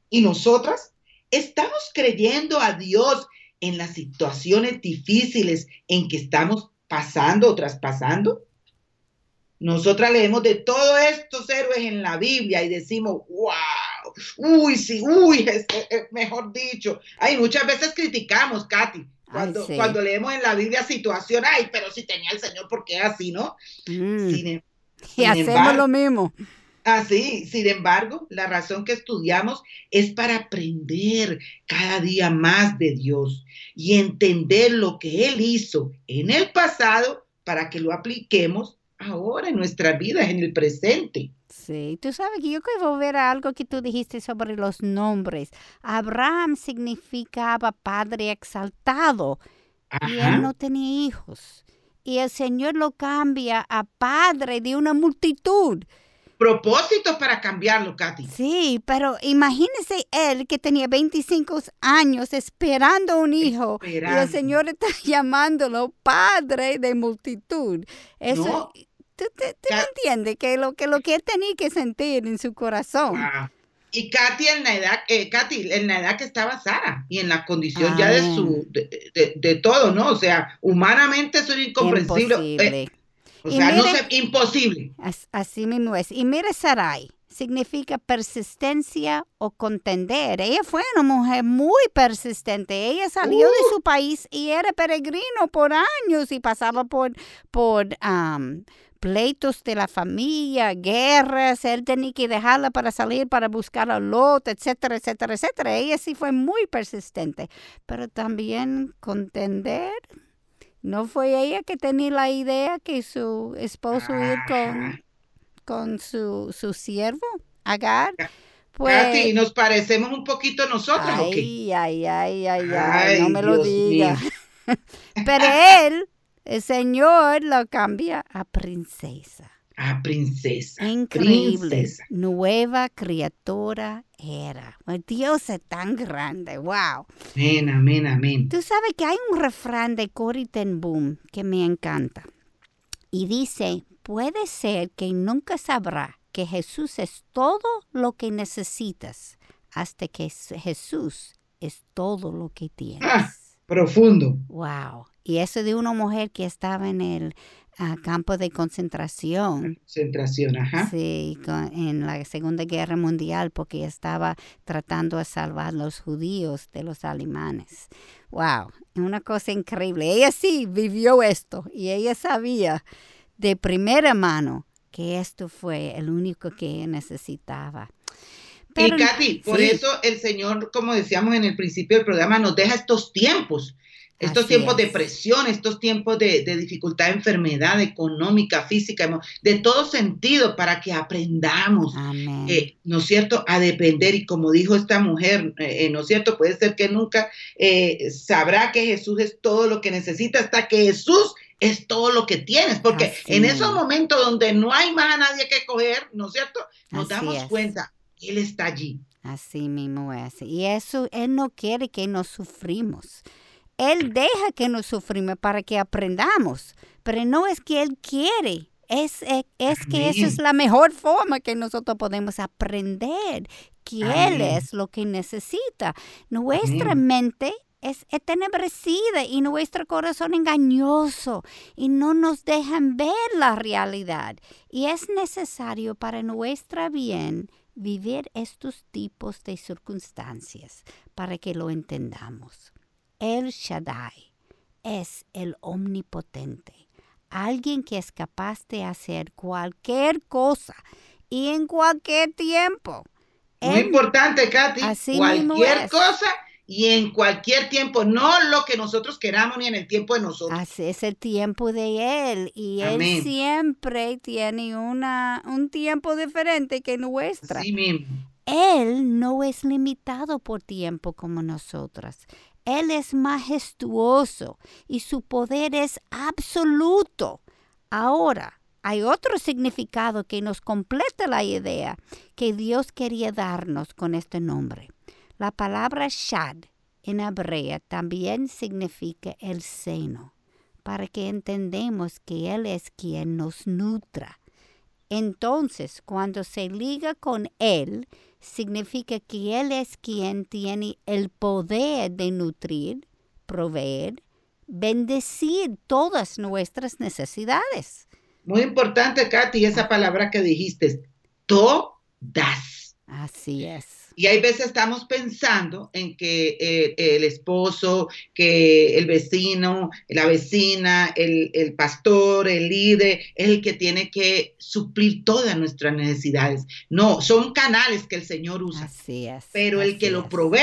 [0.09, 0.93] ¿y nosotras?
[1.31, 3.27] ¿Estamos creyendo a Dios
[3.63, 8.45] en las situaciones difíciles en que estamos pasando o traspasando?
[9.59, 15.47] Nosotras leemos de todos estos héroes en la Biblia y decimos, wow, uy, sí, uy,
[15.47, 15.65] es,
[16.11, 16.99] mejor dicho.
[17.17, 22.03] Ay, muchas veces criticamos, Katy, cuando, cuando leemos en la Biblia situación, ay, pero si
[22.03, 23.55] tenía el Señor, ¿por qué así, no?
[23.87, 24.45] Mm.
[24.45, 24.61] Em,
[25.15, 26.33] y hacemos lo mismo.
[26.83, 33.45] Así, sin embargo, la razón que estudiamos es para aprender cada día más de Dios
[33.73, 39.55] y entender lo que Él hizo en el pasado para que lo apliquemos ahora en
[39.55, 41.31] nuestra vida, en el presente.
[41.49, 45.51] Sí, tú sabes que yo quiero ver a algo que tú dijiste sobre los nombres.
[45.81, 49.39] Abraham significaba padre exaltado
[50.07, 51.63] y él no tenía hijos.
[52.03, 55.83] Y el Señor lo cambia a padre de una multitud
[56.43, 58.27] propósitos para cambiarlo, Katy.
[58.27, 64.87] Sí, pero imagínese él que tenía 25 años esperando un hijo y el Señor está
[65.05, 67.85] llamándolo padre de multitud.
[68.19, 68.73] Eso,
[69.15, 70.35] ¿tú, te, entiendes?
[70.37, 73.15] Que lo, que lo que él tenía que sentir en su corazón.
[73.93, 77.29] Y Katy en la edad, eh, Katy, en la edad que estaba Sara y en
[77.29, 80.09] la condición ya de su, de, de, todo, ¿no?
[80.09, 82.35] O sea, humanamente eso es incomprensible.
[82.55, 82.89] Eh,
[83.43, 84.93] o sea, no sé, imposible.
[85.31, 86.11] Así mismo es.
[86.11, 90.39] Y mire Sarai, significa persistencia o contender.
[90.39, 92.87] Ella fue una mujer muy persistente.
[92.87, 97.11] Ella salió de su país y era peregrino por años y pasaba por,
[97.51, 97.89] por
[98.99, 101.65] pleitos de la familia, guerras.
[101.65, 105.75] Él tenía que dejarla para salir para buscar a Lot, etcétera, etcétera, etcétera.
[105.75, 107.49] Ella sí fue muy persistente,
[107.85, 109.91] pero también contender.
[110.83, 115.03] ¿No fue ella que tenía la idea que su esposo iba con
[115.65, 117.25] con su, su siervo,
[117.63, 118.13] Agar.
[118.73, 121.15] Pues, nos parecemos un poquito nosotros.
[121.17, 124.17] Ay, ay, ay, ay, ay, no me lo diga.
[125.25, 125.45] Pero
[125.81, 126.09] él,
[126.43, 129.52] el Señor, lo cambia a princesa.
[129.75, 130.87] A princesa.
[130.87, 131.89] Increíble.
[132.09, 134.77] Nueva criatura era.
[135.07, 136.57] Dios es tan grande.
[136.57, 137.07] Wow.
[137.35, 138.49] Amén, amén, amén.
[138.49, 142.23] Tú sabes que hay un refrán de Cory Ten Boom que me encanta.
[143.09, 149.37] Y dice, puede ser que nunca sabrá que Jesús es todo lo que necesitas
[149.71, 153.01] hasta que Jesús es todo lo que tienes.
[153.03, 153.31] Ah,
[153.65, 154.37] profundo.
[154.47, 155.05] Wow.
[155.23, 157.35] Y eso de una mujer que estaba en el
[157.77, 159.75] ah, campo de concentración.
[159.75, 160.89] Concentración, ajá.
[160.89, 161.37] Sí,
[161.73, 167.03] en la Segunda Guerra Mundial porque estaba tratando de salvar a los judíos de los
[167.03, 167.87] alemanes.
[168.31, 170.11] Wow, una cosa increíble.
[170.11, 172.83] Ella sí vivió esto y ella sabía
[173.37, 177.89] de primera mano que esto fue el único que necesitaba.
[178.75, 182.75] y Katy, por eso el Señor, como decíamos en el principio del programa, nos deja
[182.75, 183.75] estos tiempos,
[184.19, 190.81] estos tiempos de presión, estos tiempos de, dificultad, enfermedad económica, física, de todo sentido, para
[190.81, 191.93] que aprendamos,
[192.47, 194.15] eh, ¿no es cierto?, a depender.
[194.15, 198.71] Y como dijo esta mujer, eh, ¿no es cierto?, puede ser que nunca eh, sabrá
[198.71, 202.79] que Jesús es todo lo que necesita hasta que Jesús es todo lo que tienes,
[202.79, 206.59] porque en esos momentos donde no hay más a nadie que coger, ¿no es cierto?
[206.91, 208.99] Nos damos cuenta, Él está allí.
[209.21, 210.41] Así mismo es.
[210.41, 213.23] Y eso, Él no quiere que nos sufrimos.
[213.77, 218.69] Él deja que nos sufrimos para que aprendamos, pero no es que Él quiere.
[218.89, 219.23] Es,
[219.57, 223.47] es, que esa es la mejor forma que nosotros podemos aprender
[223.83, 225.95] que Él es lo que necesita.
[226.29, 231.43] Nuestra mente es entenebrecida y nuestro corazón engañoso
[231.75, 234.37] y no nos dejan ver la realidad.
[234.69, 240.83] Y es necesario para nuestra bien vivir estos tipos de circunstancias
[241.15, 242.72] para que lo entendamos.
[243.19, 244.33] El Shaddai
[244.83, 246.89] es el omnipotente,
[247.29, 250.75] alguien que es capaz de hacer cualquier cosa
[251.29, 253.03] y en cualquier tiempo.
[253.61, 254.81] Muy importante, Katy.
[255.17, 256.27] cualquier cosa
[256.65, 260.59] y en cualquier tiempo, no lo que nosotros queramos ni en el tiempo de nosotros.
[260.59, 266.97] Así es el tiempo de Él y Él siempre tiene una, un tiempo diferente que
[266.97, 267.61] nuestra.
[267.61, 268.07] Sí mismo.
[268.45, 272.27] Él no es limitado por tiempo como nosotras.
[272.65, 277.41] Él es majestuoso y su poder es absoluto.
[277.89, 281.97] Ahora, hay otro significado que nos completa la idea
[282.35, 284.89] que Dios quería darnos con este nombre.
[285.37, 286.57] La palabra shad
[287.01, 290.33] en hebrea también significa el seno,
[290.83, 294.39] para que entendamos que Él es quien nos nutra.
[295.09, 298.07] Entonces, cuando se liga con Él,
[298.43, 303.07] significa que Él es quien tiene el poder de nutrir,
[303.45, 304.21] proveer,
[304.67, 308.07] bendecir todas nuestras necesidades.
[308.45, 311.03] Muy importante, Katy, esa palabra que dijiste,
[311.45, 312.97] todas.
[313.07, 314.02] Así es.
[314.15, 321.13] Y hay veces estamos pensando en que eh, el esposo, que el vecino, la vecina,
[321.15, 326.65] el, pastor, el líder, es el que tiene que suplir todas nuestras necesidades.
[326.89, 328.85] No, son canales que el Señor usa.
[328.85, 329.45] Así es.
[329.51, 330.59] Pero el que lo provee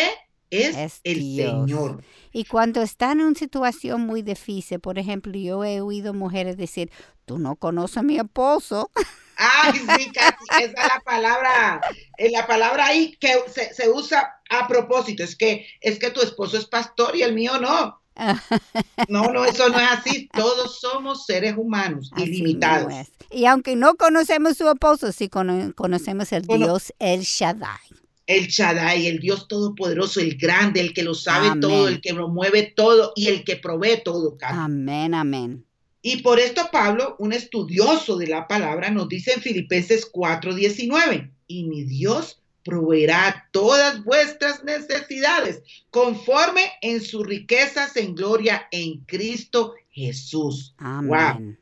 [0.50, 2.02] es, el Señor.
[2.32, 6.90] Y cuando están en una situación muy difícil, por ejemplo, yo he oído mujeres decir,
[7.24, 8.90] tú no conoces a mi esposo.
[9.40, 11.80] Ay, sí, casi, esa es la palabra,
[12.18, 16.58] eh, la palabra ahí que se, usa a propósito, es que, es que tu esposo
[16.58, 17.98] es pastor y el mío no.
[19.08, 20.28] No, no, eso no es así.
[20.32, 22.92] Todos somos seres humanos ilimitados.
[23.30, 27.78] Y aunque no conocemos su esposo, sí conocemos el Dios El Shaddai.
[28.26, 32.28] El Shaddai, el Dios todopoderoso, el grande, el que lo sabe todo, el que lo
[32.28, 34.36] mueve todo y el que provee todo.
[34.42, 35.64] Amén, amén.
[36.02, 41.64] Y por esto Pablo, un estudioso de la palabra, nos dice en Filipenses 4:19, y
[41.64, 50.74] mi Dios proveerá todas vuestras necesidades conforme en sus riquezas en gloria en Cristo Jesús.
[50.78, 51.08] Amén.
[51.08, 51.56] Wow.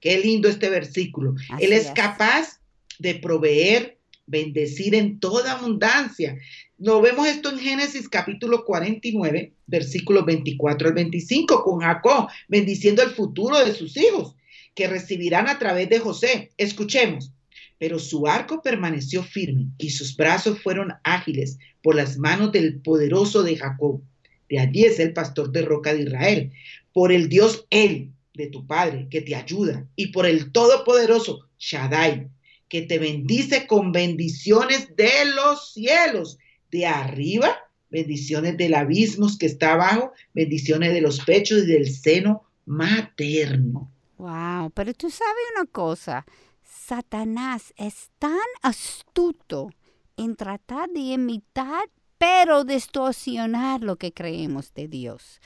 [0.00, 1.34] Qué lindo este versículo.
[1.50, 1.92] Así Él es, es.
[1.92, 2.60] capaz
[2.98, 6.38] de proveer, bendecir en toda abundancia.
[6.84, 13.10] Lo vemos esto en Génesis capítulo 49, versículos 24 al 25, con Jacob bendiciendo el
[13.10, 14.34] futuro de sus hijos,
[14.74, 16.50] que recibirán a través de José.
[16.56, 17.30] Escuchemos.
[17.78, 23.44] Pero su arco permaneció firme y sus brazos fueron ágiles por las manos del poderoso
[23.44, 24.02] de Jacob.
[24.48, 26.50] De allí es el pastor de roca de Israel.
[26.92, 32.26] Por el Dios Él, de tu Padre, que te ayuda, y por el Todopoderoso, Shaddai,
[32.68, 36.38] que te bendice con bendiciones de los cielos,
[36.72, 37.54] de arriba,
[37.90, 43.90] bendiciones del abismo que está abajo, bendiciones de los pechos y del seno materno.
[44.18, 46.24] Wow, pero tú sabes una cosa,
[46.64, 49.70] Satanás es tan astuto
[50.16, 55.40] en tratar de imitar, pero distorsionar lo que creemos de Dios.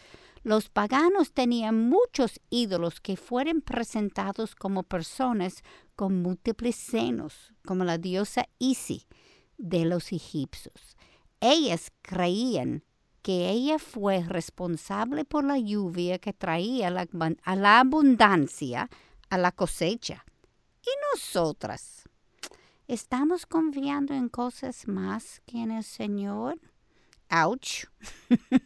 [0.44, 5.64] Los paganos tenían muchos ídolos que fueron presentados como personas
[5.96, 9.06] con múltiples senos, como la diosa Isis
[9.58, 10.95] de los egipcios.
[11.40, 12.82] Ellas creían
[13.22, 17.08] que ella fue responsable por la lluvia que traía la,
[17.42, 18.88] a la abundancia
[19.28, 20.24] a la cosecha.
[20.82, 22.04] Y nosotras,
[22.86, 26.60] ¿estamos confiando en cosas más que en el Señor?
[27.28, 27.86] Ouch.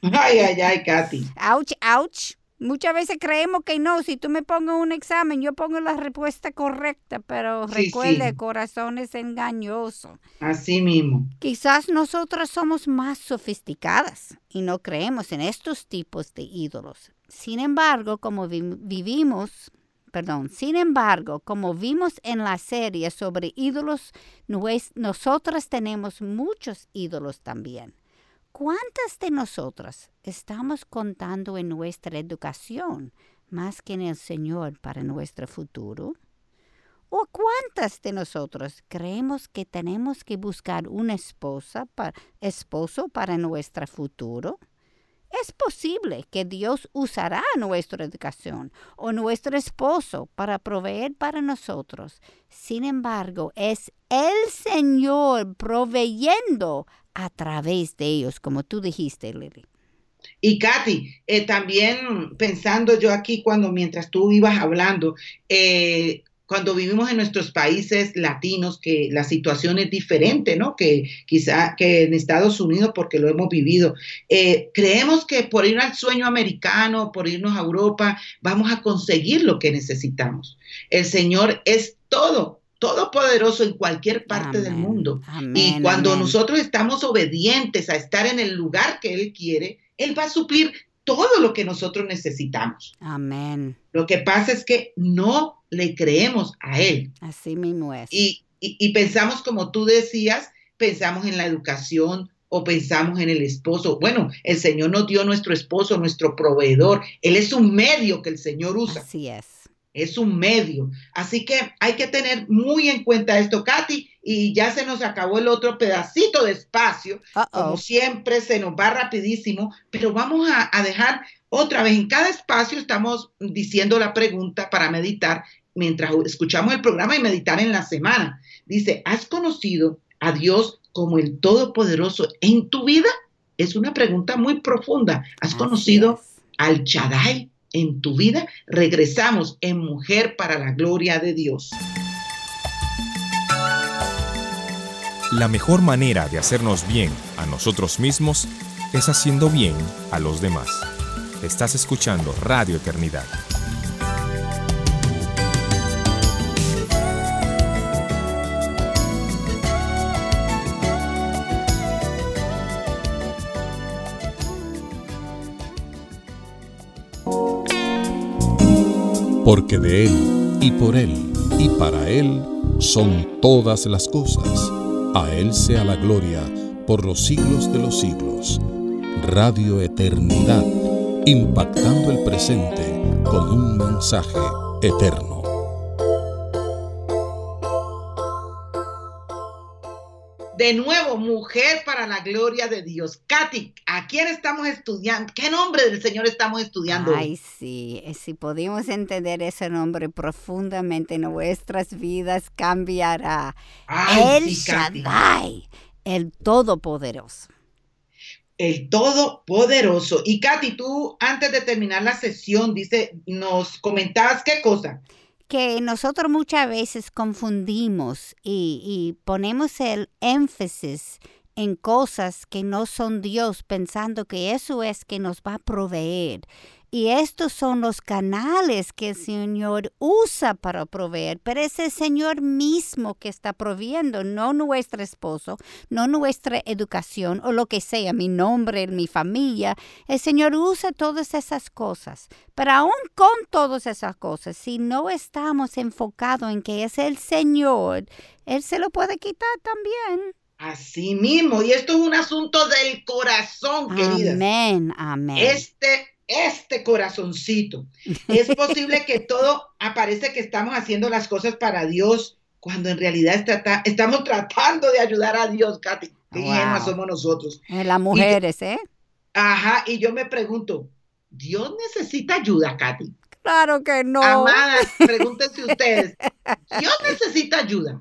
[0.02, 1.26] Ay, ay, ay, Katy.
[1.40, 2.36] Ouch, ouch.
[2.60, 6.52] Muchas veces creemos que no, si tú me pongo un examen, yo pongo la respuesta
[6.52, 8.30] correcta, pero Sí, recuerda, sí.
[8.30, 10.18] el corazón es engañoso.
[10.40, 11.26] Así mismo.
[11.38, 17.12] Quizás nosotras somos más sofisticadas y no creemos en estos tipos de ídolos.
[17.28, 19.70] Sin embargo, como vi- vivimos,
[20.12, 24.12] perdón, sin embargo, como vimos en la serie sobre ídolos,
[24.94, 27.94] nosotras tenemos muchos ídolos también.
[28.52, 33.12] ¿Cuántas de nosotras estamos contando en nuestra educación
[33.48, 36.14] más que en el Señor para nuestro futuro?
[37.08, 43.86] ¿O cuántas de nosotros creemos que tenemos que buscar una esposa pa- esposo para nuestro
[43.86, 44.58] futuro?
[45.42, 52.20] Es posible que Dios usará nuestra educación o nuestro esposo para proveer para nosotros.
[52.48, 59.64] Sin embargo, es el Señor proveyendo a través de ellos, como tú dijiste, Lily.
[60.40, 65.14] Y Katy, eh, también pensando yo aquí cuando mientras tú ibas hablando,
[65.48, 70.74] eh, cuando vivimos en nuestros países latinos, que la situación es diferente, ¿no?
[70.74, 73.94] Que quizá que en Estados Unidos, porque lo hemos vivido,
[74.28, 79.44] eh, creemos que por ir al sueño americano, por irnos a Europa, vamos a conseguir
[79.44, 80.58] lo que necesitamos.
[80.90, 85.20] El Señor es todo, todopoderoso en cualquier parte del mundo.
[85.28, 86.24] amén, Y cuando amén.
[86.24, 90.72] nosotros estamos obedientes a estar en el lugar que Él quiere, Él va a suplir
[91.04, 92.92] todo lo que nosotros necesitamos.
[93.00, 93.76] Amén.
[93.92, 98.08] Lo que pasa es que no le creemos a Él Así mismo es.
[98.12, 103.42] y, y- y pensamos, como tú decías, pensamos en la educación o pensamos en el
[103.42, 103.98] esposo.
[104.00, 107.02] Bueno, el Señor nos dio nuestro esposo, nuestro proveedor.
[107.22, 109.02] Él es un medio que el Señor usa.
[109.02, 109.44] Así es.
[109.92, 110.90] Es un medio.
[111.14, 114.08] Así que hay que tener muy en cuenta esto, Katy.
[114.22, 117.20] Y ya se nos acabó el otro pedacito de espacio.
[117.50, 121.94] Como siempre, se nos va rapidísimo, pero vamos a, a dejar otra vez.
[121.94, 125.42] En cada espacio estamos diciendo la pregunta para meditar
[125.74, 128.40] mientras escuchamos el programa y meditar en la semana.
[128.66, 133.08] Dice, ¿has conocido a Dios como el Todopoderoso en tu vida?
[133.58, 135.24] Es una pregunta muy profunda.
[135.40, 136.40] ¿Has Así conocido es.
[136.58, 138.46] al Chadai en tu vida?
[138.66, 141.70] Regresamos en Mujer para la Gloria de Dios.
[145.32, 148.48] La mejor manera de hacernos bien a nosotros mismos
[148.92, 149.74] es haciendo bien
[150.10, 150.68] a los demás.
[151.42, 153.26] Estás escuchando Radio Eternidad.
[169.50, 171.12] Porque de Él, y por Él,
[171.58, 172.40] y para Él
[172.78, 174.70] son todas las cosas.
[175.12, 176.40] A Él sea la gloria
[176.86, 178.60] por los siglos de los siglos.
[179.26, 180.64] Radio Eternidad,
[181.26, 184.38] impactando el presente con un mensaje
[184.82, 185.39] eterno.
[190.60, 193.22] De nuevo, Mujer para la Gloria de Dios.
[193.26, 195.32] Katy, ¿a quién estamos estudiando?
[195.34, 197.16] ¿Qué nombre del Señor estamos estudiando?
[197.16, 203.56] Ay, sí, eh, si podemos entender ese nombre profundamente, nuestras vidas cambiará.
[203.86, 204.70] Ay, el sí.
[204.70, 205.66] Shaddai,
[206.04, 207.48] El Todopoderoso.
[208.58, 210.20] El Todopoderoso.
[210.26, 215.00] Y Katy, tú antes de terminar la sesión, dice, nos comentabas qué cosa
[215.50, 221.18] que nosotros muchas veces confundimos y, y, ponemos el énfasis
[221.56, 226.42] en cosas que no son Dios, pensando que eso es que nos va a proveer.
[226.92, 232.40] Y estos son los canales que el Señor usa para proveer, pero es el Señor
[232.40, 235.56] mismo que está proviendo, no nuestro esposo,
[235.88, 239.76] no nuestra educación o lo que sea, mi nombre, mi familia.
[240.08, 242.26] El Señor usa todas esas cosas,
[242.56, 248.06] pero aún con todas esas cosas, si no estamos enfocados en que es el Señor,
[248.46, 250.34] Él se lo puede quitar también.
[250.58, 254.34] Así mismo, y esto es un asunto del corazón, queridas.
[254.34, 255.38] Amén, amén.
[255.38, 257.86] Este este corazoncito.
[258.28, 263.44] Es posible que todo aparece que estamos haciendo las cosas para Dios cuando en realidad
[263.84, 266.12] estamos tratando de ayudar a Dios, Katy.
[266.32, 266.44] Qué
[266.84, 267.60] somos nosotros.
[267.68, 268.78] Eh, las mujeres, ¿eh?
[269.32, 270.88] Ajá, y yo me pregunto,
[271.30, 273.12] ¿Dios necesita ayuda, Katy?
[273.42, 274.22] Claro que no.
[274.22, 276.16] Amadas, pregúntense ustedes,
[276.78, 278.00] ¿Dios necesita ayuda?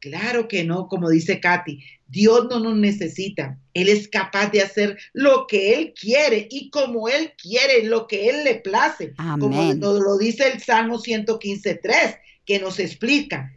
[0.00, 1.82] Claro que no, como dice Katy,
[2.12, 3.58] Dios no nos necesita.
[3.72, 8.28] Él es capaz de hacer lo que Él quiere y como Él quiere, lo que
[8.28, 9.14] Él le place.
[9.40, 13.50] Como lo dice el Salmo 115.3, que nos explica,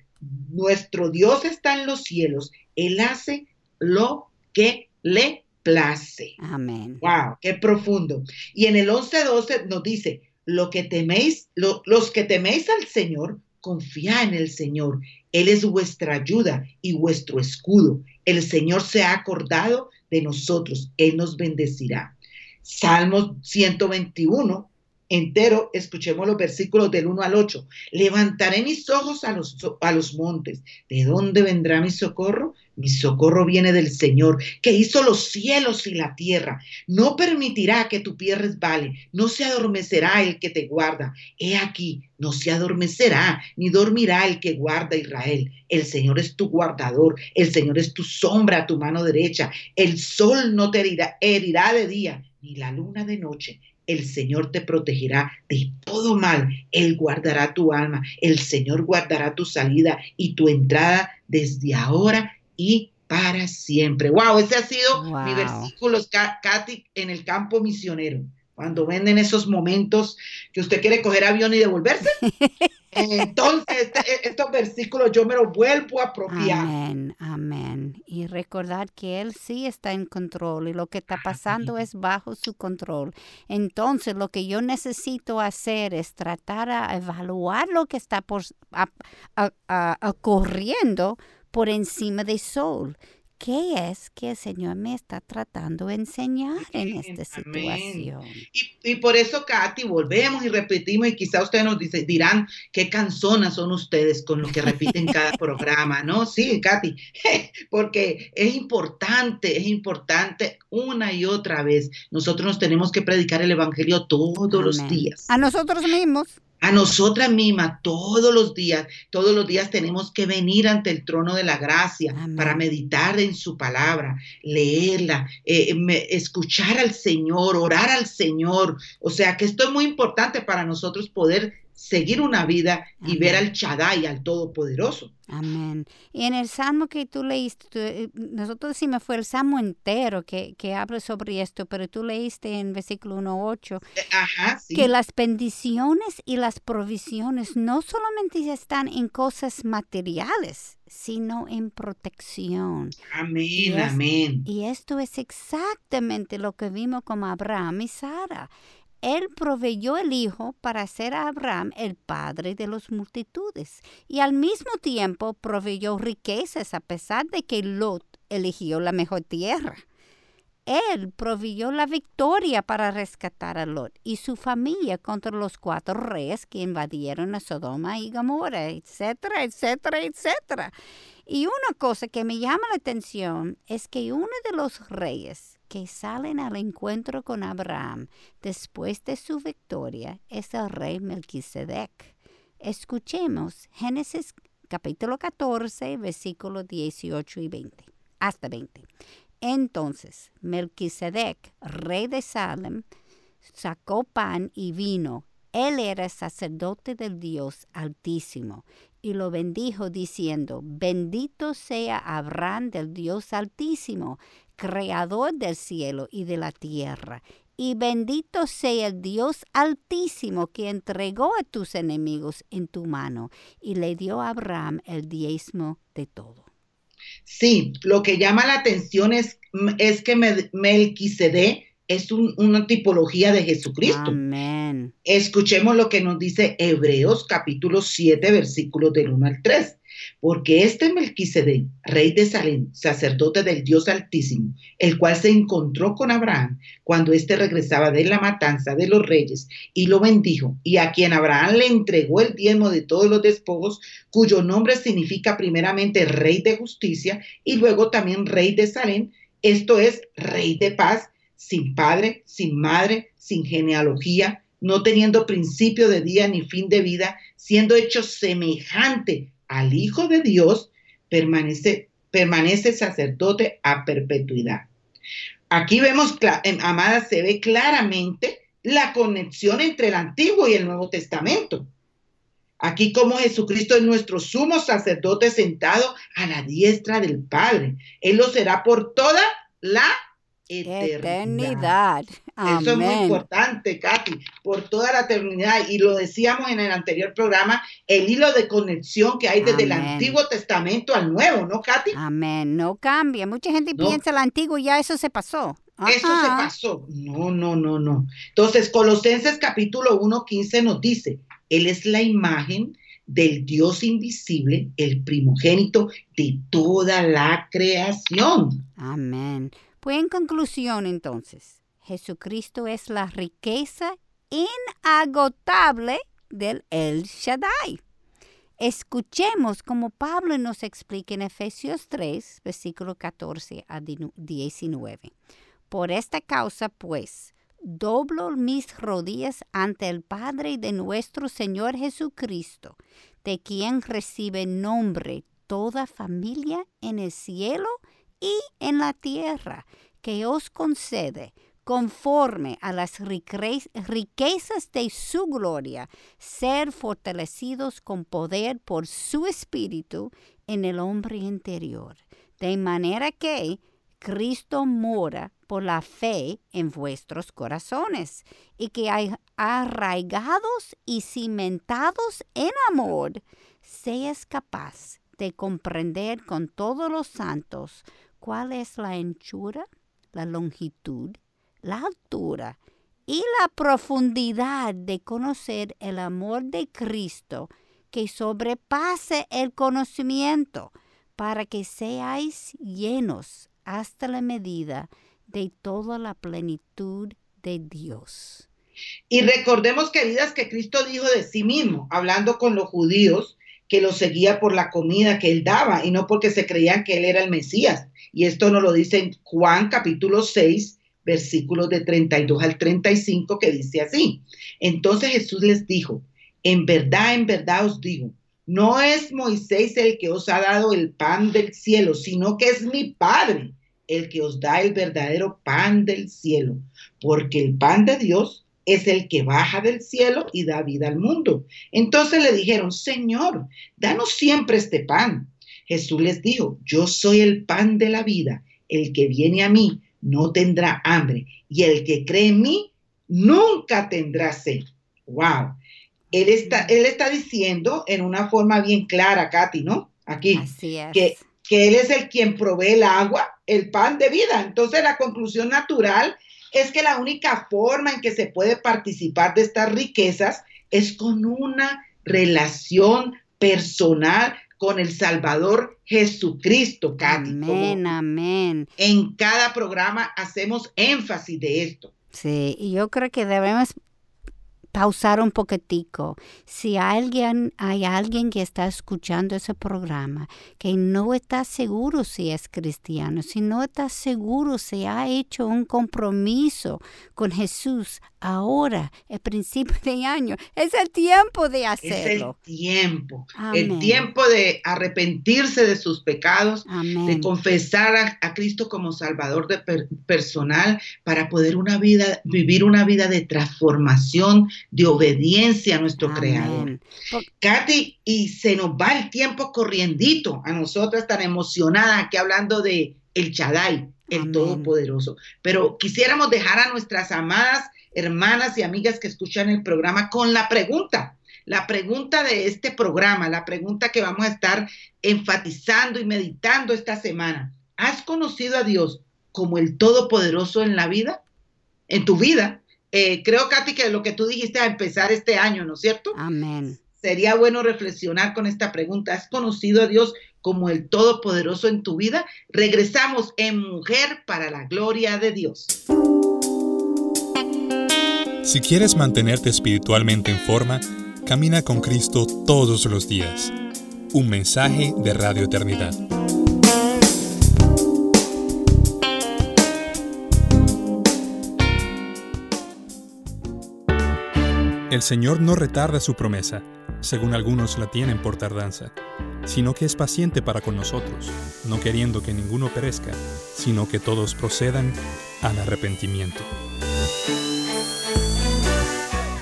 [0.50, 3.46] nuestro Dios está en los cielos, Él hace
[3.78, 6.36] lo que le place.
[6.40, 6.98] Amén.
[7.02, 8.24] Wow, qué profundo.
[8.54, 14.24] Y en el 11.12 nos dice, lo que teméis, los que teméis al Señor, confía
[14.24, 15.02] en el Señor.
[15.32, 18.02] Él es vuestra ayuda y vuestro escudo.
[18.26, 20.92] El Señor se ha acordado de nosotros.
[20.98, 22.18] Él nos bendecirá.
[22.62, 24.70] Salmos 121,
[25.10, 27.68] entero, escuchemos los versículos del 1 al 8.
[27.92, 30.64] Levantaré mis ojos a los, a los montes.
[30.90, 32.54] ¿De dónde vendrá mi socorro?
[32.76, 36.62] Mi socorro viene del Señor, que hizo los cielos y la tierra.
[36.88, 41.14] No permitirá que tu pie resbale, no se adormecerá el que te guarda.
[41.40, 45.52] He aquí, no se adormecerá, ni dormirá el que guarda Israel.
[45.70, 49.52] El Señor es tu guardador, el Señor es tu sombra a tu mano derecha.
[49.76, 53.62] El sol no te herirá, herirá de día, ni la luna de noche.
[53.88, 56.50] El Señor te protegerá de todo mal.
[56.72, 58.02] Él guardará tu alma.
[58.22, 64.10] El Señor guardará tu salida y tu entrada desde ahora y para siempre.
[64.10, 66.00] Wow, ese ha sido mi versículo,
[66.42, 68.24] Katy, en el campo misionero.
[68.56, 70.18] Cuando venden esos momentos
[70.54, 72.10] que usted quiere coger avión y devolverse.
[72.96, 76.60] Entonces, este, e, estos versículos yo me los vuelvo a apropiar.
[76.60, 78.02] Amén, amén.
[78.06, 82.36] Y recordar que Él sí está en control y lo que está pasando es bajo
[82.36, 83.14] su control.
[83.50, 88.44] Entonces, lo que yo necesito hacer es tratar a evaluar lo que está por,
[90.02, 91.18] ocurriendo
[91.52, 92.98] por encima del sol.
[93.38, 98.22] ¿Qué es que el Señor me está tratando de enseñar en esta situación?
[98.84, 103.56] Y, por eso, Katy, volvemos y repetimos, y quizá ustedes nos dice, dirán qué canzonas
[103.56, 106.26] son ustedes con lo que repiten cada programa, ¿no?
[106.26, 106.96] Sí, Katy,
[107.70, 111.90] porque es importante, es importante una y otra vez.
[112.12, 115.26] Nosotros nos tenemos que predicar el Evangelio todos los días.
[115.30, 120.68] A nosotros mismos a nosotras mismas todos los días, todos los días tenemos que venir
[120.68, 125.76] ante el trono de la gracia para meditar en su palabra, leerla, eh,
[126.10, 128.78] escuchar al Señor, orar al Señor.
[129.00, 133.36] O sea que esto es muy importante para nosotros poder seguir una vida y ver
[133.36, 135.12] al Chadai, al Todopoderoso.
[135.28, 135.86] Amén.
[136.14, 140.56] Y en el salmo que tú leíste, eh, nosotros decimos fue el salmo entero que,
[140.58, 146.38] que habla sobre esto, pero tú leíste en versículo 1.8 eh, que las bendiciones y
[146.38, 152.92] las provisiones no solamente están en cosas materiales, sino en protección.
[153.12, 154.44] Amén, amén.
[154.46, 158.50] Y esto es exactamente lo que vimos con Abraham y Sara.
[159.06, 164.34] Él proveyó el hijo para hacer a Abraham el padre de las multitudes y al
[164.34, 169.76] mismo tiempo proveyó riquezas a pesar de que Lot eligió la mejor tierra.
[170.66, 176.48] Él proveyó la victoria para rescatar a Lot y su familia contra los cuatro reyes
[176.48, 180.74] que invadieron a Sodoma y Gomorra, etcétera, etcétera, etcétera.
[181.28, 185.88] Y una cosa que me llama la atención es que uno de los reyes que
[185.88, 188.08] salen al encuentro con Abraham
[188.42, 192.16] después de su victoria es el rey Melquisedec.
[192.60, 194.34] Escuchemos Génesis
[194.68, 197.86] capítulo 14, versículos 18 y 20,
[198.20, 198.86] hasta 20.
[199.42, 202.84] Entonces Melquisedec, rey de Salem,
[203.54, 208.66] sacó pan y vino él era sacerdote del Dios Altísimo
[209.02, 214.20] y lo bendijo diciendo, bendito sea Abraham del Dios Altísimo,
[214.56, 217.24] creador del cielo y de la tierra.
[217.58, 223.32] Y bendito sea el Dios Altísimo que entregó a tus enemigos en tu mano
[223.62, 226.44] y le dio a Abraham el diezmo de todo.
[227.24, 229.40] Sí, lo que llama la atención es,
[229.78, 230.16] es que
[230.52, 234.08] Melquisede es una tipología de Jesucristo.
[234.08, 234.94] Amén.
[235.04, 239.78] Escuchemos lo que nos dice Hebreos capítulo 7, versículos del 1 al 3.
[240.20, 246.12] Porque este Melquisedec, rey de Salem, sacerdote del Dios Altísimo, el cual se encontró con
[246.12, 250.92] Abraham cuando éste regresaba de la matanza de los reyes y lo bendijo, y a
[250.92, 253.80] quien Abraham le entregó el diezmo de todos los despojos,
[254.10, 260.02] cuyo nombre significa primeramente rey de justicia y luego también rey de Salem, esto es
[260.16, 266.42] rey de paz sin padre, sin madre, sin genealogía, no teniendo principio de día ni
[266.42, 270.72] fin de vida, siendo hecho semejante al Hijo de Dios,
[271.10, 274.68] permanece, permanece sacerdote a perpetuidad.
[275.50, 276.18] Aquí vemos,
[276.62, 281.68] amada, se ve claramente la conexión entre el Antiguo y el Nuevo Testamento.
[282.58, 287.76] Aquí como Jesucristo es nuestro sumo sacerdote sentado a la diestra del Padre.
[288.02, 289.22] Él lo será por toda
[289.62, 289.86] la
[290.48, 292.06] eternidad.
[292.38, 295.70] Eso es muy importante, Katy, por toda la eternidad.
[295.70, 299.72] Y lo decíamos en el anterior programa, el hilo de conexión que hay desde el
[299.72, 301.92] Antiguo Testamento al Nuevo, ¿no, Katy?
[301.96, 303.26] Amén, no cambia.
[303.26, 305.56] Mucha gente piensa el Antiguo y ya eso se pasó.
[305.88, 306.86] Eso se pasó.
[306.90, 308.06] No, no, no, no.
[308.30, 311.20] Entonces, Colosenses capítulo 1, 15 nos dice,
[311.50, 318.66] Él es la imagen del Dios invisible, el primogénito de toda la creación.
[318.76, 319.52] Amén.
[319.80, 323.96] Pues en conclusión entonces, Jesucristo es la riqueza
[324.32, 326.00] inagotable
[326.32, 327.80] del El Shaddai.
[328.58, 335.12] Escuchemos como Pablo nos explica en Efesios 3, versículo 14 a 19.
[335.70, 342.78] Por esta causa, pues, doblo mis rodillas ante el Padre de nuestro Señor Jesucristo,
[343.24, 347.70] de quien recibe nombre toda familia en el cielo
[348.20, 349.68] y en la tierra,
[350.02, 351.34] que os concede
[351.66, 355.90] conforme a las riquezas de su gloria,
[356.20, 360.12] ser fortalecidos con poder por su espíritu
[360.46, 361.98] en el hombre interior,
[362.40, 363.60] de manera que
[363.98, 368.24] Cristo mora por la fe en vuestros corazones
[368.60, 373.24] y que arraigados y cimentados en amor,
[373.62, 377.84] seas capaz de comprender con todos los santos
[378.20, 379.68] cuál es la anchura,
[380.12, 381.16] la longitud,
[381.66, 382.60] la altura
[383.08, 387.50] y la profundidad de conocer el amor de Cristo
[387.90, 390.72] que sobrepase el conocimiento,
[391.16, 394.90] para que seáis llenos hasta la medida
[395.28, 398.50] de toda la plenitud de Dios.
[399.08, 403.38] Y recordemos, queridas, que Cristo dijo de sí mismo, hablando con los judíos,
[403.68, 406.98] que lo seguía por la comida que él daba y no porque se creían que
[406.98, 407.88] él era el Mesías.
[408.14, 410.75] Y esto nos lo dice en Juan capítulo 6,
[411.06, 414.22] versículos de 32 al 35, que dice así.
[414.60, 416.02] Entonces Jesús les dijo,
[416.44, 418.12] en verdad, en verdad os digo,
[418.46, 422.62] no es Moisés el que os ha dado el pan del cielo, sino que es
[422.62, 423.54] mi Padre
[423.88, 426.58] el que os da el verdadero pan del cielo,
[427.02, 430.98] porque el pan de Dios es el que baja del cielo y da vida al
[430.98, 431.46] mundo.
[431.72, 433.48] Entonces le dijeron, Señor,
[433.78, 435.30] danos siempre este pan.
[435.68, 438.44] Jesús les dijo, yo soy el pan de la vida.
[438.68, 442.72] El que viene a mí no tendrá hambre y el que cree en mí
[443.08, 444.62] nunca tendrá sed.
[445.08, 445.56] Wow.
[446.12, 449.92] Él está, él está diciendo en una forma bien clara, Katy, ¿no?
[450.06, 450.40] Aquí,
[450.94, 454.42] que, que Él es el quien provee el agua, el pan de vida.
[454.42, 456.16] Entonces la conclusión natural
[456.52, 461.26] es que la única forma en que se puede participar de estas riquezas es con
[461.26, 467.30] una relación personal con el Salvador Jesucristo, Katy.
[467.30, 468.68] Amén, amén.
[468.78, 471.94] En cada programa hacemos énfasis de esto.
[472.12, 473.74] Sí, y yo creo que debemos
[474.76, 476.18] pausar un poquitico.
[476.46, 482.50] Si alguien, hay alguien que está escuchando ese programa que no está seguro si es
[482.50, 486.82] cristiano, si no está seguro si ha hecho un compromiso
[487.14, 492.38] con Jesús ahora, el principio de año, es el tiempo de hacerlo.
[492.44, 498.92] Es el tiempo, el tiempo de arrepentirse de sus pecados, de confesar a, Cristo como
[498.92, 499.60] Salvador de
[500.06, 506.80] personal para poder una vida, vivir una vida de transformación de obediencia a nuestro Creador.
[507.40, 512.96] Katy, y se nos va el tiempo corriendito a nosotras tan emocionadas aquí hablando de
[513.14, 515.18] el Chadai, el Todopoderoso.
[515.42, 520.50] Pero quisiéramos dejar a nuestras amadas hermanas y amigas que escuchan el programa con la
[520.50, 524.68] pregunta, la pregunta de este programa, la pregunta que vamos a estar
[525.02, 527.54] enfatizando y meditando esta semana.
[527.78, 529.02] ¿Has conocido a Dios
[529.32, 531.24] como el Todopoderoso en la vida?
[531.88, 532.62] En tu vida.
[532.98, 536.14] Eh, creo, Katy, que lo que tú dijiste a empezar este año, ¿no es cierto?
[536.16, 536.80] Amén.
[537.02, 539.14] Sería bueno reflexionar con esta pregunta.
[539.14, 542.26] ¿Has conocido a Dios como el Todopoderoso en tu vida?
[542.48, 545.68] Regresamos en Mujer para la Gloria de Dios.
[548.44, 550.80] Si quieres mantenerte espiritualmente en forma,
[551.26, 553.52] Camina con Cristo todos los días.
[554.14, 556.15] Un mensaje de Radio Eternidad.
[564.96, 566.62] El Señor no retarda su promesa,
[567.02, 568.94] según algunos la tienen por tardanza,
[569.44, 571.30] sino que es paciente para con nosotros,
[571.66, 573.12] no queriendo que ninguno perezca,
[573.58, 574.94] sino que todos procedan
[575.42, 576.40] al arrepentimiento.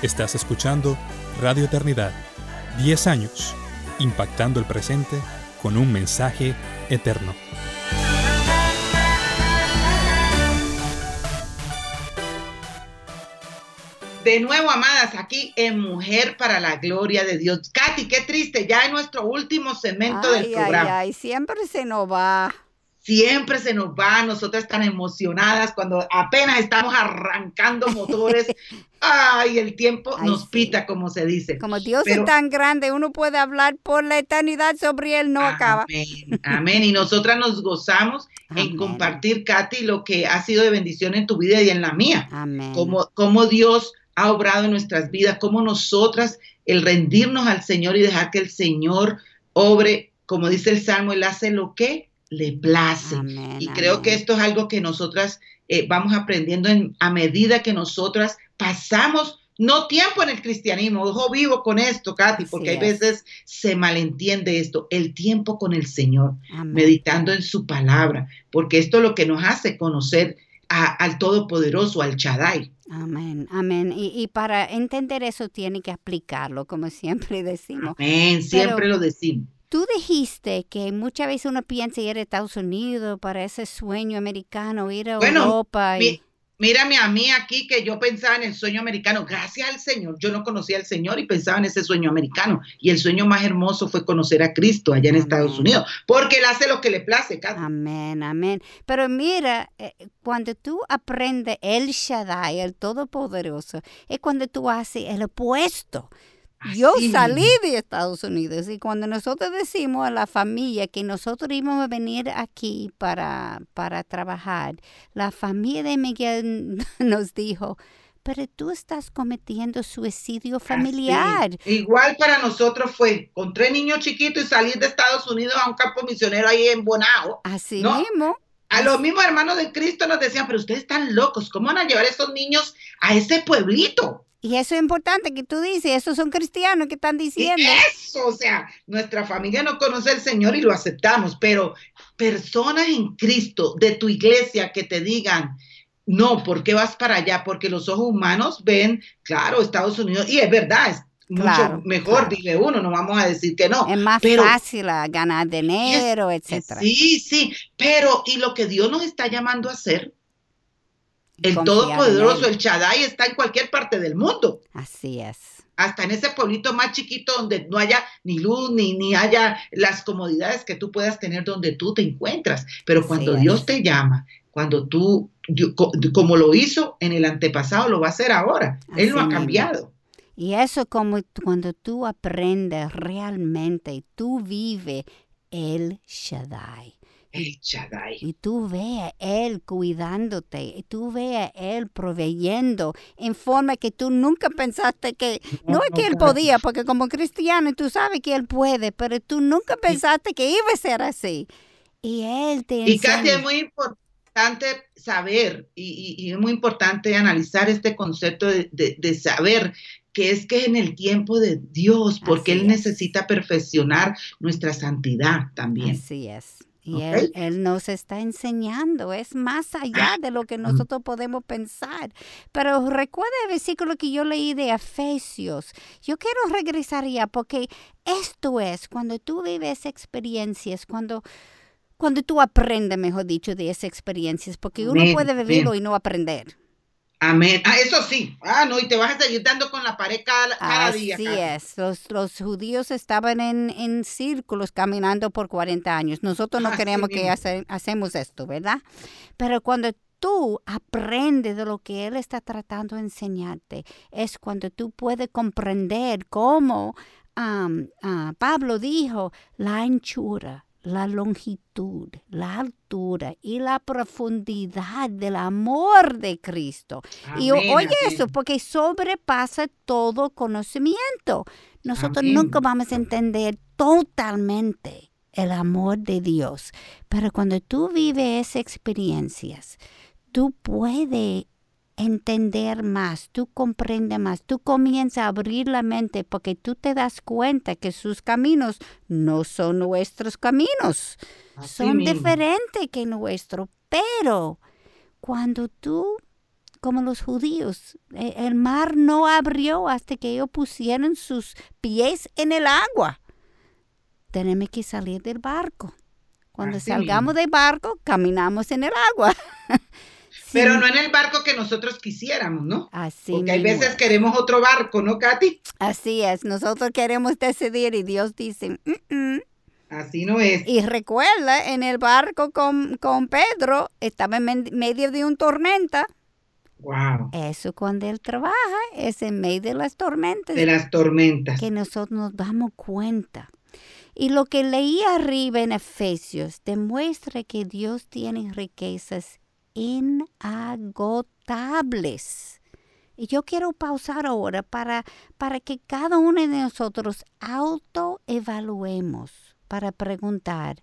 [0.02, 0.98] Estás escuchando
[1.40, 2.10] Radio Eternidad,
[2.78, 3.54] 10 años,
[4.00, 5.20] impactando el presente
[5.62, 6.56] con un mensaje
[6.90, 7.32] eterno.
[14.24, 17.70] De nuevo, amadas, aquí en Mujer para la Gloria de Dios.
[17.72, 20.98] Katy, qué triste, ya en nuestro último segmento del programa.
[20.98, 22.54] Ay, ay, siempre se nos va
[23.04, 28.46] siempre se nos va, nosotras tan emocionadas cuando apenas estamos arrancando motores.
[29.06, 31.58] Ay, el tiempo nos pita, como se dice.
[31.58, 35.84] Como Dios es tan grande, uno puede hablar por la eternidad sobre él, no acaba.
[36.42, 36.82] Amén.
[36.82, 41.36] Y nosotras nos gozamos en compartir, Katy, lo que ha sido de bendición en tu
[41.36, 42.30] vida y en la mía.
[42.32, 42.72] Amén.
[42.72, 48.02] Como, como Dios ha obrado en nuestras vidas, como nosotras, el rendirnos al Señor y
[48.02, 49.18] dejar que el Señor
[49.52, 53.16] obre, como dice el Salmo, Él hace lo que le place.
[53.58, 58.36] y creo que esto es algo que nosotras eh, vamos aprendiendo a medida que nosotras
[58.56, 63.76] pasamos, no tiempo en el cristianismo, ojo vivo con esto, Katy, porque hay veces se
[63.76, 66.34] malentiende esto, el tiempo con el Señor,
[66.64, 70.36] meditando en su palabra, porque esto es lo que nos hace conocer
[70.68, 72.72] al Todopoderoso, al Chadai.
[72.90, 73.92] Amén, amén.
[73.96, 77.94] Y, para entender eso tiene que aplicarlo, como siempre decimos.
[77.98, 79.48] Amén, siempre lo decimos.
[79.68, 84.90] Tú dijiste que muchas veces uno piensa ir a Estados Unidos para ese sueño americano,
[84.90, 85.98] ir a Europa.
[85.98, 86.22] Y...
[86.58, 89.24] mírame a mí aquí que yo pensaba en el sueño americano.
[89.24, 92.60] Gracias al Señor, yo no conocía al Señor y pensaba en ese sueño americano.
[92.78, 96.44] Y el sueño más hermoso fue conocer a Cristo allá en Estados Unidos, porque Él
[96.44, 97.40] hace lo que le place.
[97.40, 97.64] Cada.
[97.64, 98.62] Amén, amén.
[98.86, 105.22] Pero mira, eh, cuando tú aprendes el Shaddai, el Todopoderoso, es cuando tú haces el
[105.22, 106.10] opuesto.
[106.74, 111.84] Yo salí de Estados Unidos y cuando nosotros decimos a la familia que nosotros íbamos
[111.84, 114.76] a venir aquí para, para trabajar,
[115.12, 117.76] la familia de Miguel nos dijo,
[118.24, 121.50] pero tú estás cometiendo suicidio familiar.
[121.66, 125.76] Igual para nosotros fue con tres niños chiquitos y salir de Estados Unidos a un
[125.76, 127.42] campo misionero ahí en Bonao.
[127.44, 128.38] Así mismo.
[128.70, 131.84] A los mismos hermanos de Cristo nos decían, pero ustedes están locos, ¿cómo van a
[131.84, 134.24] llevar a esos niños a ese pueblito?
[134.44, 137.62] Y eso es importante que tú dices, esos son cristianos que están diciendo.
[137.90, 141.74] eso, o sea, nuestra familia no conoce al Señor y lo aceptamos, pero
[142.14, 145.56] personas en Cristo de tu iglesia que te digan,
[146.04, 147.42] no, ¿por qué vas para allá?
[147.42, 152.54] Porque los ojos humanos ven, claro, Estados Unidos, y es verdad, es mucho mejor, dile
[152.54, 153.88] uno, no vamos a decir que no.
[153.88, 156.82] Es más fácil ganar dinero, etcétera.
[156.82, 160.12] Sí, sí, pero y lo que Dios nos está llamando a hacer,
[161.42, 164.60] el Todopoderoso, el Chadai, está en cualquier parte del mundo.
[164.72, 165.38] Así es.
[165.76, 170.04] Hasta en ese pueblito más chiquito donde no haya ni luz, ni, ni haya las
[170.04, 172.64] comodidades que tú puedas tener donde tú te encuentras.
[172.84, 175.30] Pero cuando Dios te llama, cuando tú,
[176.12, 178.78] como lo hizo en el antepasado, lo va a hacer ahora.
[178.96, 179.92] Él lo ha cambiado.
[180.36, 185.04] Y eso como cuando tú aprendes realmente, tú vives
[185.50, 186.94] el Shaddai.
[188.20, 193.90] Y tú ve a Él cuidándote, y tú ve a Él proveyendo en forma que
[193.90, 198.34] tú nunca pensaste que, no, es que Él podía, porque como cristiano tú sabes que
[198.34, 201.48] Él puede, pero tú nunca pensaste que iba a ser así.
[202.02, 207.96] Y Él te Y casi es muy importante saber, y, es muy importante analizar este
[207.96, 209.72] concepto de, saber
[210.12, 215.96] que es que en el tiempo de Dios, porque Él necesita perfeccionar nuestra santidad también.
[215.96, 216.58] Así es.
[216.86, 222.12] Y él, él, nos está enseñando, es más allá de lo que nosotros podemos pensar.
[222.52, 225.72] Pero recuerda el versículo que yo leí de Efesios.
[226.02, 227.68] Yo quiero regresar ya porque
[228.04, 231.22] esto es cuando tú vives experiencias, cuando,
[231.96, 236.58] cuando tú aprendes, mejor dicho, de esas experiencias, porque uno puede vivirlo y no aprender.
[237.20, 237.62] Amén.
[237.64, 238.36] Ah, eso sí.
[238.42, 241.14] Ah, no, y te vas a seguir dando con la pared cada, día.
[241.14, 241.78] Así es.
[241.78, 246.22] Los, los, judíos estaban en, en, círculos caminando por 40 años.
[246.22, 248.78] Nosotros no queremos que hacemos esto, ¿verdad?
[249.36, 254.90] Pero cuando tú aprendes de lo que Él está tratando de enseñarte, es cuando tú
[254.90, 256.94] puedes comprender cómo
[258.38, 267.02] Pablo dijo la anchura, la longitud, la altura y la profundidad del amor de Cristo.
[267.38, 271.46] y oye eso, porque sobrepasa todo conocimiento.
[271.82, 276.70] Nosotros nunca vamos a entender totalmente el amor de Dios,
[277.08, 279.78] pero cuando tú vives esas experiencias,
[280.32, 281.46] tú puedes
[281.96, 287.20] entender más, tú comprendes más, tú comienzas a abrir la mente porque tú te das
[287.20, 291.18] cuenta que sus caminos no son nuestros caminos,
[291.62, 294.58] son diferentes que nuestros, pero
[295.20, 296.16] cuando tú,
[296.80, 302.52] como los judíos, e, el mar no abrió hasta que ellos pusieron sus pies en
[302.52, 303.20] el agua.
[304.32, 305.94] Tenemos que salir del barco.
[306.50, 309.32] Cuando salgamos del barco, caminamos en el agua.
[310.54, 312.88] Pero no en el barco que nosotros quisiéramos, ¿no?
[312.92, 315.60] Así Porque hay veces queremos otro barco, ¿no, Katy?
[315.78, 318.78] Así es, nosotros queremos decidir y Dios dice,
[319.90, 320.66] Así no es.
[320.66, 326.06] Y recuerda, en el barco con, con Pedro estaba en medio de un tormenta.
[326.78, 327.30] Wow.
[327.32, 328.54] Eso cuando él trabaja
[328.94, 330.56] es en medio de las tormentas.
[330.56, 331.60] De las tormentas.
[331.60, 333.50] Que nosotros nos damos cuenta.
[334.14, 339.40] Y lo que leí arriba en Efesios demuestra que Dios tiene riquezas
[339.74, 342.60] inagotables.
[343.16, 345.04] Y yo quiero pausar ahora para,
[345.38, 350.82] para que cada uno de nosotros autoevaluemos, para preguntar,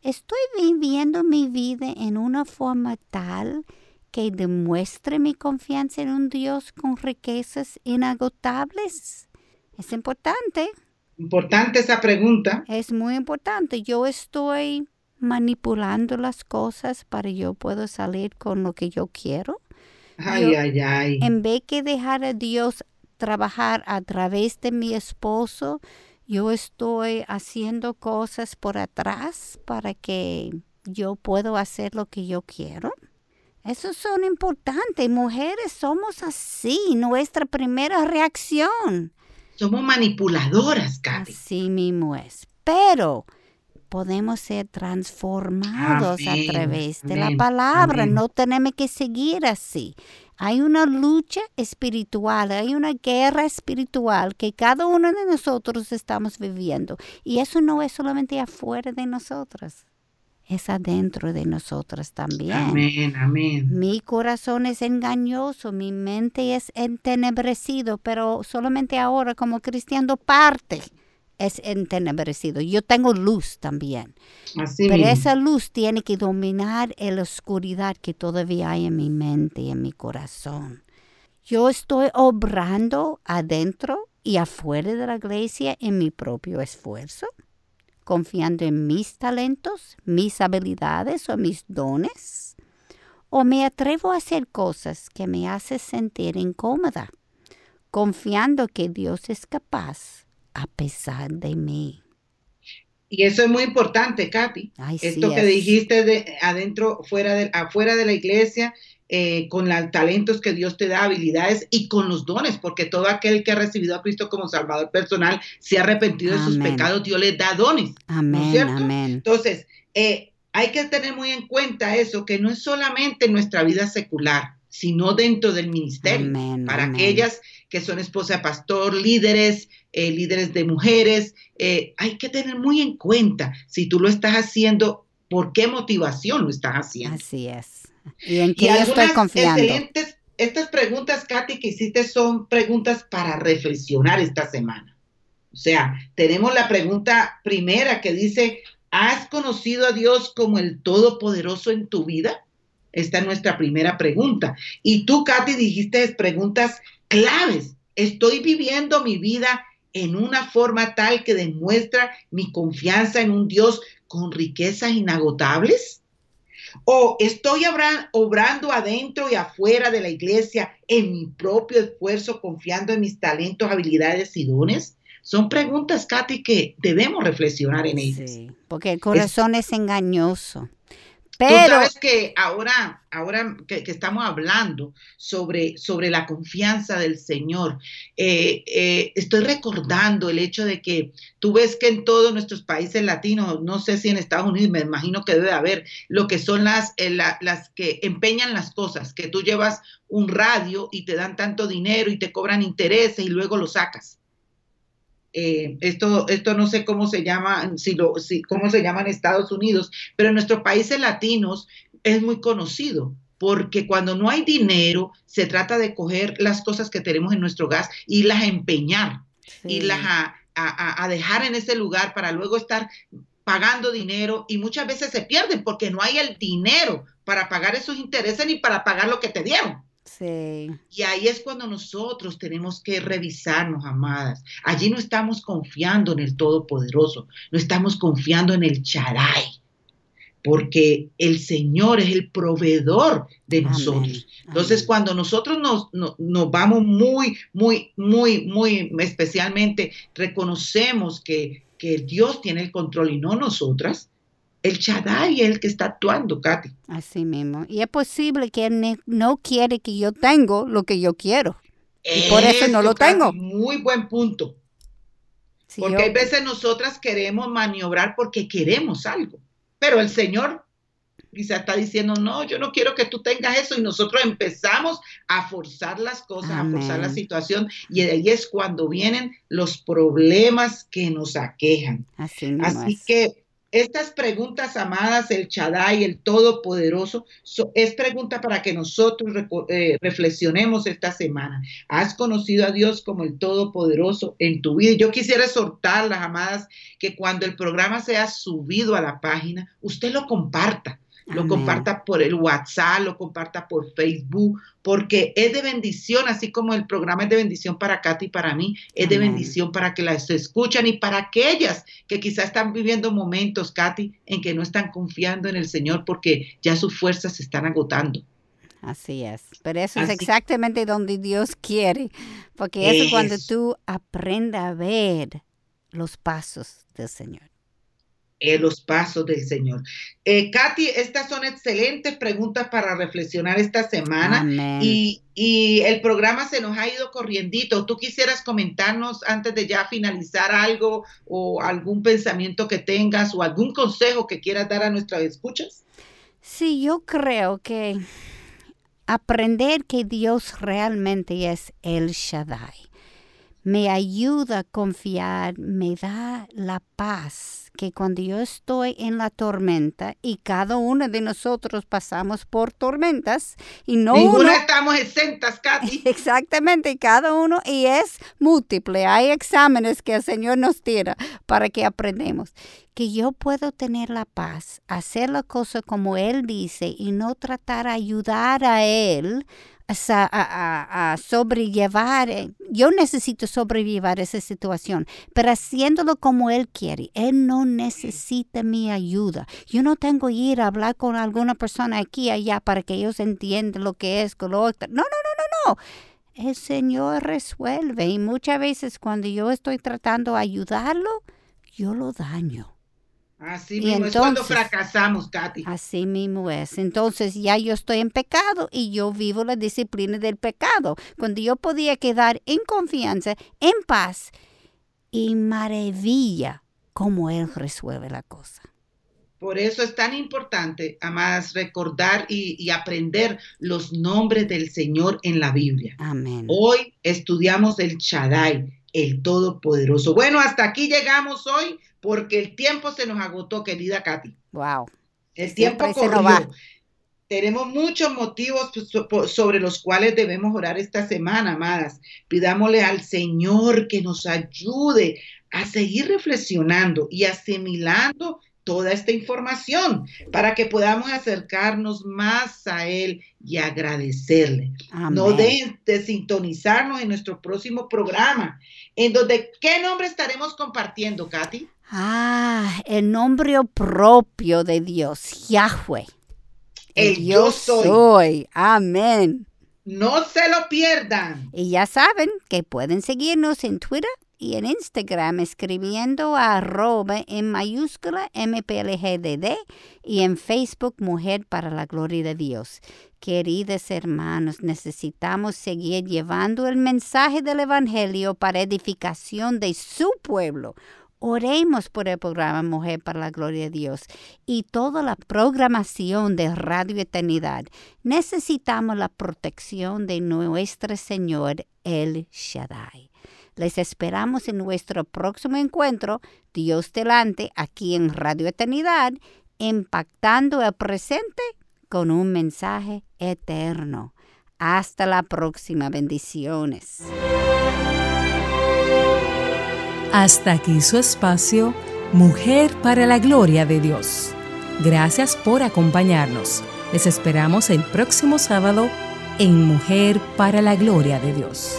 [0.00, 3.66] ¿estoy viviendo mi vida en una forma tal
[4.12, 9.28] que demuestre mi confianza en un Dios con riquezas inagotables?
[9.76, 10.70] Es importante.
[11.16, 12.62] Importante esa pregunta.
[12.68, 13.82] Es muy importante.
[13.82, 14.86] Yo estoy
[15.22, 19.60] manipulando las cosas para yo puedo salir con lo que yo quiero.
[20.18, 21.18] Ay, ay, ay.
[21.22, 22.84] En vez que dejar a Dios
[23.16, 25.80] trabajar a través de mi esposo,
[26.26, 30.50] yo estoy haciendo cosas por atrás para que
[30.84, 32.92] yo pueda hacer lo que yo quiero.
[33.64, 35.08] Eso son importantes.
[35.08, 39.12] Mujeres somos así, nuestra primera reacción.
[39.54, 41.32] Somos manipuladoras, Katy.
[41.32, 42.48] Así mismo es.
[42.64, 43.24] Pero
[43.92, 48.06] podemos ser transformados a través de la palabra.
[48.06, 49.94] No tenemos que seguir así.
[50.38, 56.96] Hay una lucha espiritual, hay una guerra espiritual que cada uno de nosotros estamos viviendo.
[57.22, 59.84] Y eso no es solamente afuera de nosotros,
[60.46, 62.52] es adentro de nosotros también.
[62.52, 63.78] Amén, amén.
[63.78, 70.80] Mi corazón es engañoso, mi mente es entenebrecido, pero solamente ahora como cristiano parte
[71.38, 72.60] es entenebrecido.
[72.60, 74.14] Yo tengo luz también.
[74.76, 79.70] Pero esa luz tiene que dominar la oscuridad que todavía hay en mi mente y
[79.70, 80.84] en mi corazón.
[81.44, 87.26] Yo estoy obrando adentro y afuera de la iglesia en mi propio esfuerzo,
[88.04, 92.54] confiando en mis talentos, mis habilidades o mis dones.
[93.30, 97.08] O me atrevo a hacer cosas que me hacen sentir incómoda,
[97.90, 102.02] confiando que Dios es capaz a pesar de mí.
[103.08, 104.72] Y eso es muy importante, Katy.
[105.02, 108.72] Esto que dijiste de adentro, fuera de, afuera de la iglesia,
[109.14, 113.08] eh, con los talentos que Dios te da, habilidades y con los dones, porque todo
[113.08, 117.02] aquel que ha recibido a Cristo como Salvador personal, se ha arrepentido de sus pecados,
[117.02, 117.90] Dios le da dones.
[118.06, 119.12] Amén, amén.
[119.12, 123.86] Entonces, eh, hay que tener muy en cuenta eso, que no es solamente nuestra vida
[123.86, 126.32] secular, sino dentro del ministerio.
[126.64, 132.30] para aquellas que son esposa de pastor, líderes, eh, líderes de mujeres, eh, hay que
[132.30, 137.16] tener muy en cuenta si tú lo estás haciendo, por qué motivación lo estás haciendo.
[137.16, 137.82] Así es.
[138.26, 139.62] Y en qué estoy confiando.
[139.62, 144.96] Excelentes, estas preguntas, Katy, que hiciste son preguntas para reflexionar esta semana.
[145.52, 151.70] O sea, tenemos la pregunta primera que dice, ¿has conocido a Dios como el Todopoderoso
[151.70, 152.46] en tu vida?
[152.92, 154.56] Esta es nuestra primera pregunta.
[154.82, 157.74] Y tú, Katy, dijiste preguntas claves.
[157.94, 163.80] Estoy viviendo mi vida en una forma tal que demuestra mi confianza en un Dios
[164.12, 166.02] con riquezas inagotables?
[166.84, 167.62] ¿O estoy
[168.12, 173.70] obrando adentro y afuera de la iglesia en mi propio esfuerzo, confiando en mis talentos,
[173.70, 174.96] habilidades y dones?
[175.22, 178.30] Son preguntas, Katy, que debemos reflexionar en ellas.
[178.30, 180.68] Sí, porque el corazón es, engañoso.
[181.48, 187.78] Pero, Tú sabes que ahora, ahora que, estamos hablando sobre, sobre la confianza del Señor,
[188.16, 193.02] eh, eh, estoy recordando el hecho de que tú ves que en todos nuestros países
[193.02, 196.62] latinos, no sé si en Estados Unidos, me imagino que debe haber, lo que son
[196.62, 201.34] las, eh, las que empeñan las cosas, que tú llevas un radio y te dan
[201.34, 204.21] tanto dinero y te cobran intereses y luego lo sacas.
[205.32, 209.06] Eh, esto, esto no sé cómo se llama, si lo, si, cómo se llama en
[209.06, 211.68] Estados Unidos, pero en nuestros países latinos
[212.02, 217.00] es muy conocido porque cuando no hay dinero, se trata de coger las cosas que
[217.00, 219.22] tenemos en nuestro gas y las empeñar,
[219.64, 222.88] y las a, a, dejar en ese lugar para luego estar
[223.44, 227.96] pagando dinero y muchas veces se pierden porque no hay el dinero para pagar esos
[227.96, 229.82] intereses ni para pagar lo que te dieron.
[230.22, 230.70] Sí.
[230.92, 234.44] Y ahí es cuando nosotros tenemos que revisarnos, amadas.
[234.62, 239.42] Allí no estamos confiando en el Todopoderoso, no estamos confiando en el Charay,
[240.44, 244.28] porque el Señor es el proveedor de nosotros.
[244.46, 252.40] Entonces, cuando nosotros nos, nos, vamos muy, muy, muy, muy especialmente, reconocemos que, que Dios
[252.40, 254.08] tiene el control y no nosotras,
[254.62, 256.70] el Shaddai es el que está actuando, Katy.
[256.88, 257.66] Así mismo.
[257.68, 261.56] Y es posible que él no quiere que yo tenga lo que yo quiero.
[262.04, 263.32] Y por eso no lo tengo.
[263.32, 264.56] muy buen punto.
[265.76, 269.38] porque hay veces nosotras queremos maniobrar porque queremos algo.
[269.78, 270.64] Pero el Señor
[271.34, 273.78] quizá está diciendo, no, yo no quiero que tú tengas eso.
[273.78, 277.68] Y nosotros empezamos a forzar las cosas, a forzar la situación.
[277.88, 282.06] Y ahí es cuando vienen los problemas que nos aquejan.
[282.16, 283.41] Así, Así que
[283.72, 287.24] estas preguntas, amadas, el Chadai, el Todopoderoso,
[287.74, 289.34] es pregunta para que nosotros
[289.68, 291.62] eh, reflexionemos esta semana.
[291.88, 294.94] ¿Has conocido a Dios como el Todopoderoso en tu vida?
[294.98, 296.68] Yo quisiera exhortarlas, amadas,
[296.98, 302.22] que cuando el programa sea subido a la página, usted lo comparta lo comparta por
[302.22, 307.30] el WhatsApp, lo comparta por Facebook, porque es de bendición, así como el programa es
[307.30, 310.94] de bendición para Katy y para mí, es de bendición para que las escuchan y
[310.94, 315.68] para aquellas que quizás están viviendo momentos, Katy, en que no están confiando en el
[315.68, 318.22] Señor porque ya sus fuerzas se están agotando.
[318.80, 322.10] Así es, pero eso es exactamente donde Dios quiere,
[322.56, 325.42] porque eso es cuando tú aprendes a ver
[325.92, 327.51] los pasos del Señor.
[328.44, 329.84] Eh, los pasos del Señor.
[330.24, 334.44] Eh, Katy, estas son excelentes preguntas para reflexionar esta semana
[334.82, 337.86] y, el programa se nos ha ido corriendito.
[337.86, 343.72] ¿Tú quisieras comentarnos antes de ya finalizar algo o algún pensamiento que tengas o algún
[343.72, 345.84] consejo que quieras dar a nuestras escuchas?
[346.40, 347.96] Sí, yo creo que
[349.06, 352.90] aprender que Dios realmente es el Shaddai
[353.64, 360.16] me ayuda a confiar, me da la paz que cuando yo estoy en la tormenta
[360.22, 363.56] y cada uno de nosotros pasamos por tormentas
[363.86, 366.02] y no Ninguna estamos exentas, Katy.
[366.06, 369.06] Exactamente, cada uno y es múltiple.
[369.06, 371.16] Hay exámenes que el Señor nos tira
[371.46, 372.52] para que aprendemos.
[372.94, 377.86] Que yo puedo tener la paz, hacer la cosa como Él dice y no tratar
[377.86, 379.46] de ayudar a Él
[380.10, 387.10] a, sobrellevar, eh, yo necesito sobrellevar esa situación, pero haciéndolo como Él quiere.
[387.14, 389.46] Él no necesita mi ayuda.
[389.66, 393.20] Yo no tengo que ir a hablar con alguna persona aquí allá para que ellos
[393.20, 394.88] entiendan lo que es, lo otro.
[394.88, 395.78] No, no, no, no, no.
[396.34, 401.22] El Señor resuelve y muchas veces cuando yo estoy tratando de ayudarlo,
[401.72, 402.74] yo lo daño.
[403.44, 405.64] Así mismo es cuando fracasamos, Katy.
[405.66, 406.78] Así mismo es.
[406.78, 410.96] Entonces ya yo estoy en pecado y yo vivo la disciplina del pecado.
[411.18, 414.30] Cuando yo podía quedar en confianza, en paz
[415.10, 416.62] y maravilla
[416.92, 418.62] cómo Él resuelve la cosa.
[419.40, 425.40] Por eso es tan importante, amadas, recordar y, y, aprender los nombres del Señor en
[425.40, 425.96] la Biblia.
[425.98, 426.46] Amén.
[426.48, 430.14] Hoy estudiamos el Shaddai, el Todopoderoso.
[430.14, 434.34] Bueno, hasta aquí llegamos hoy porque el tiempo se nos agotó, querida Katy.
[434.52, 434.86] Wow.
[435.34, 436.50] El tiempo corrió.
[437.28, 438.72] Tenemos muchos motivos
[439.28, 441.98] sobre los cuales debemos orar esta semana, amadas.
[442.28, 450.54] Pidámosle al Señor que nos ayude a seguir reflexionando y asimilando toda esta información para
[450.54, 454.72] que podamos acercarnos más a Él y agradecerle.
[455.10, 458.60] No dejen de sintonizarnos en nuestro próximo programa,
[458.96, 461.68] en donde, ¿qué nombre estaremos compartiendo, Katy?
[461.90, 466.06] Ah, el nombre propio de Dios, Yahweh.
[466.94, 467.84] El, yo soy.
[467.84, 468.48] soy.
[468.52, 469.46] Amén.
[469.84, 471.50] No se lo pierdan.
[471.52, 474.10] Y ya saben que pueden seguirnos en Twitter
[474.42, 479.54] y en Instagram escribiendo a arroba en mayúscula MPLGDD
[480.02, 482.80] y en Facebook Mujer para la Gloria de Dios.
[483.20, 490.74] Queridos hermanos, necesitamos seguir llevando el mensaje del Evangelio para edificación de su pueblo
[491.24, 494.06] Oremos por el programa Mujer para la Gloria de Dios
[494.44, 497.64] y toda la programación de Radio Eternidad.
[498.02, 503.11] Necesitamos la protección de nuestro Señor El Shaddai.
[503.56, 506.20] Les esperamos en nuestro próximo encuentro,
[506.54, 509.12] Dios delante, aquí en Radio Eternidad,
[509.58, 511.42] impactando el presente
[511.88, 514.14] con un mensaje eterno.
[514.58, 515.90] Hasta la próxima.
[515.90, 517.00] Bendiciones.
[520.12, 521.74] Hasta aquí su espacio,
[522.12, 524.34] Mujer para la Gloria de Dios.
[524.84, 526.62] Gracias por acompañarnos.
[526.92, 528.88] Les esperamos el próximo sábado
[529.38, 531.78] en Mujer para la Gloria de Dios.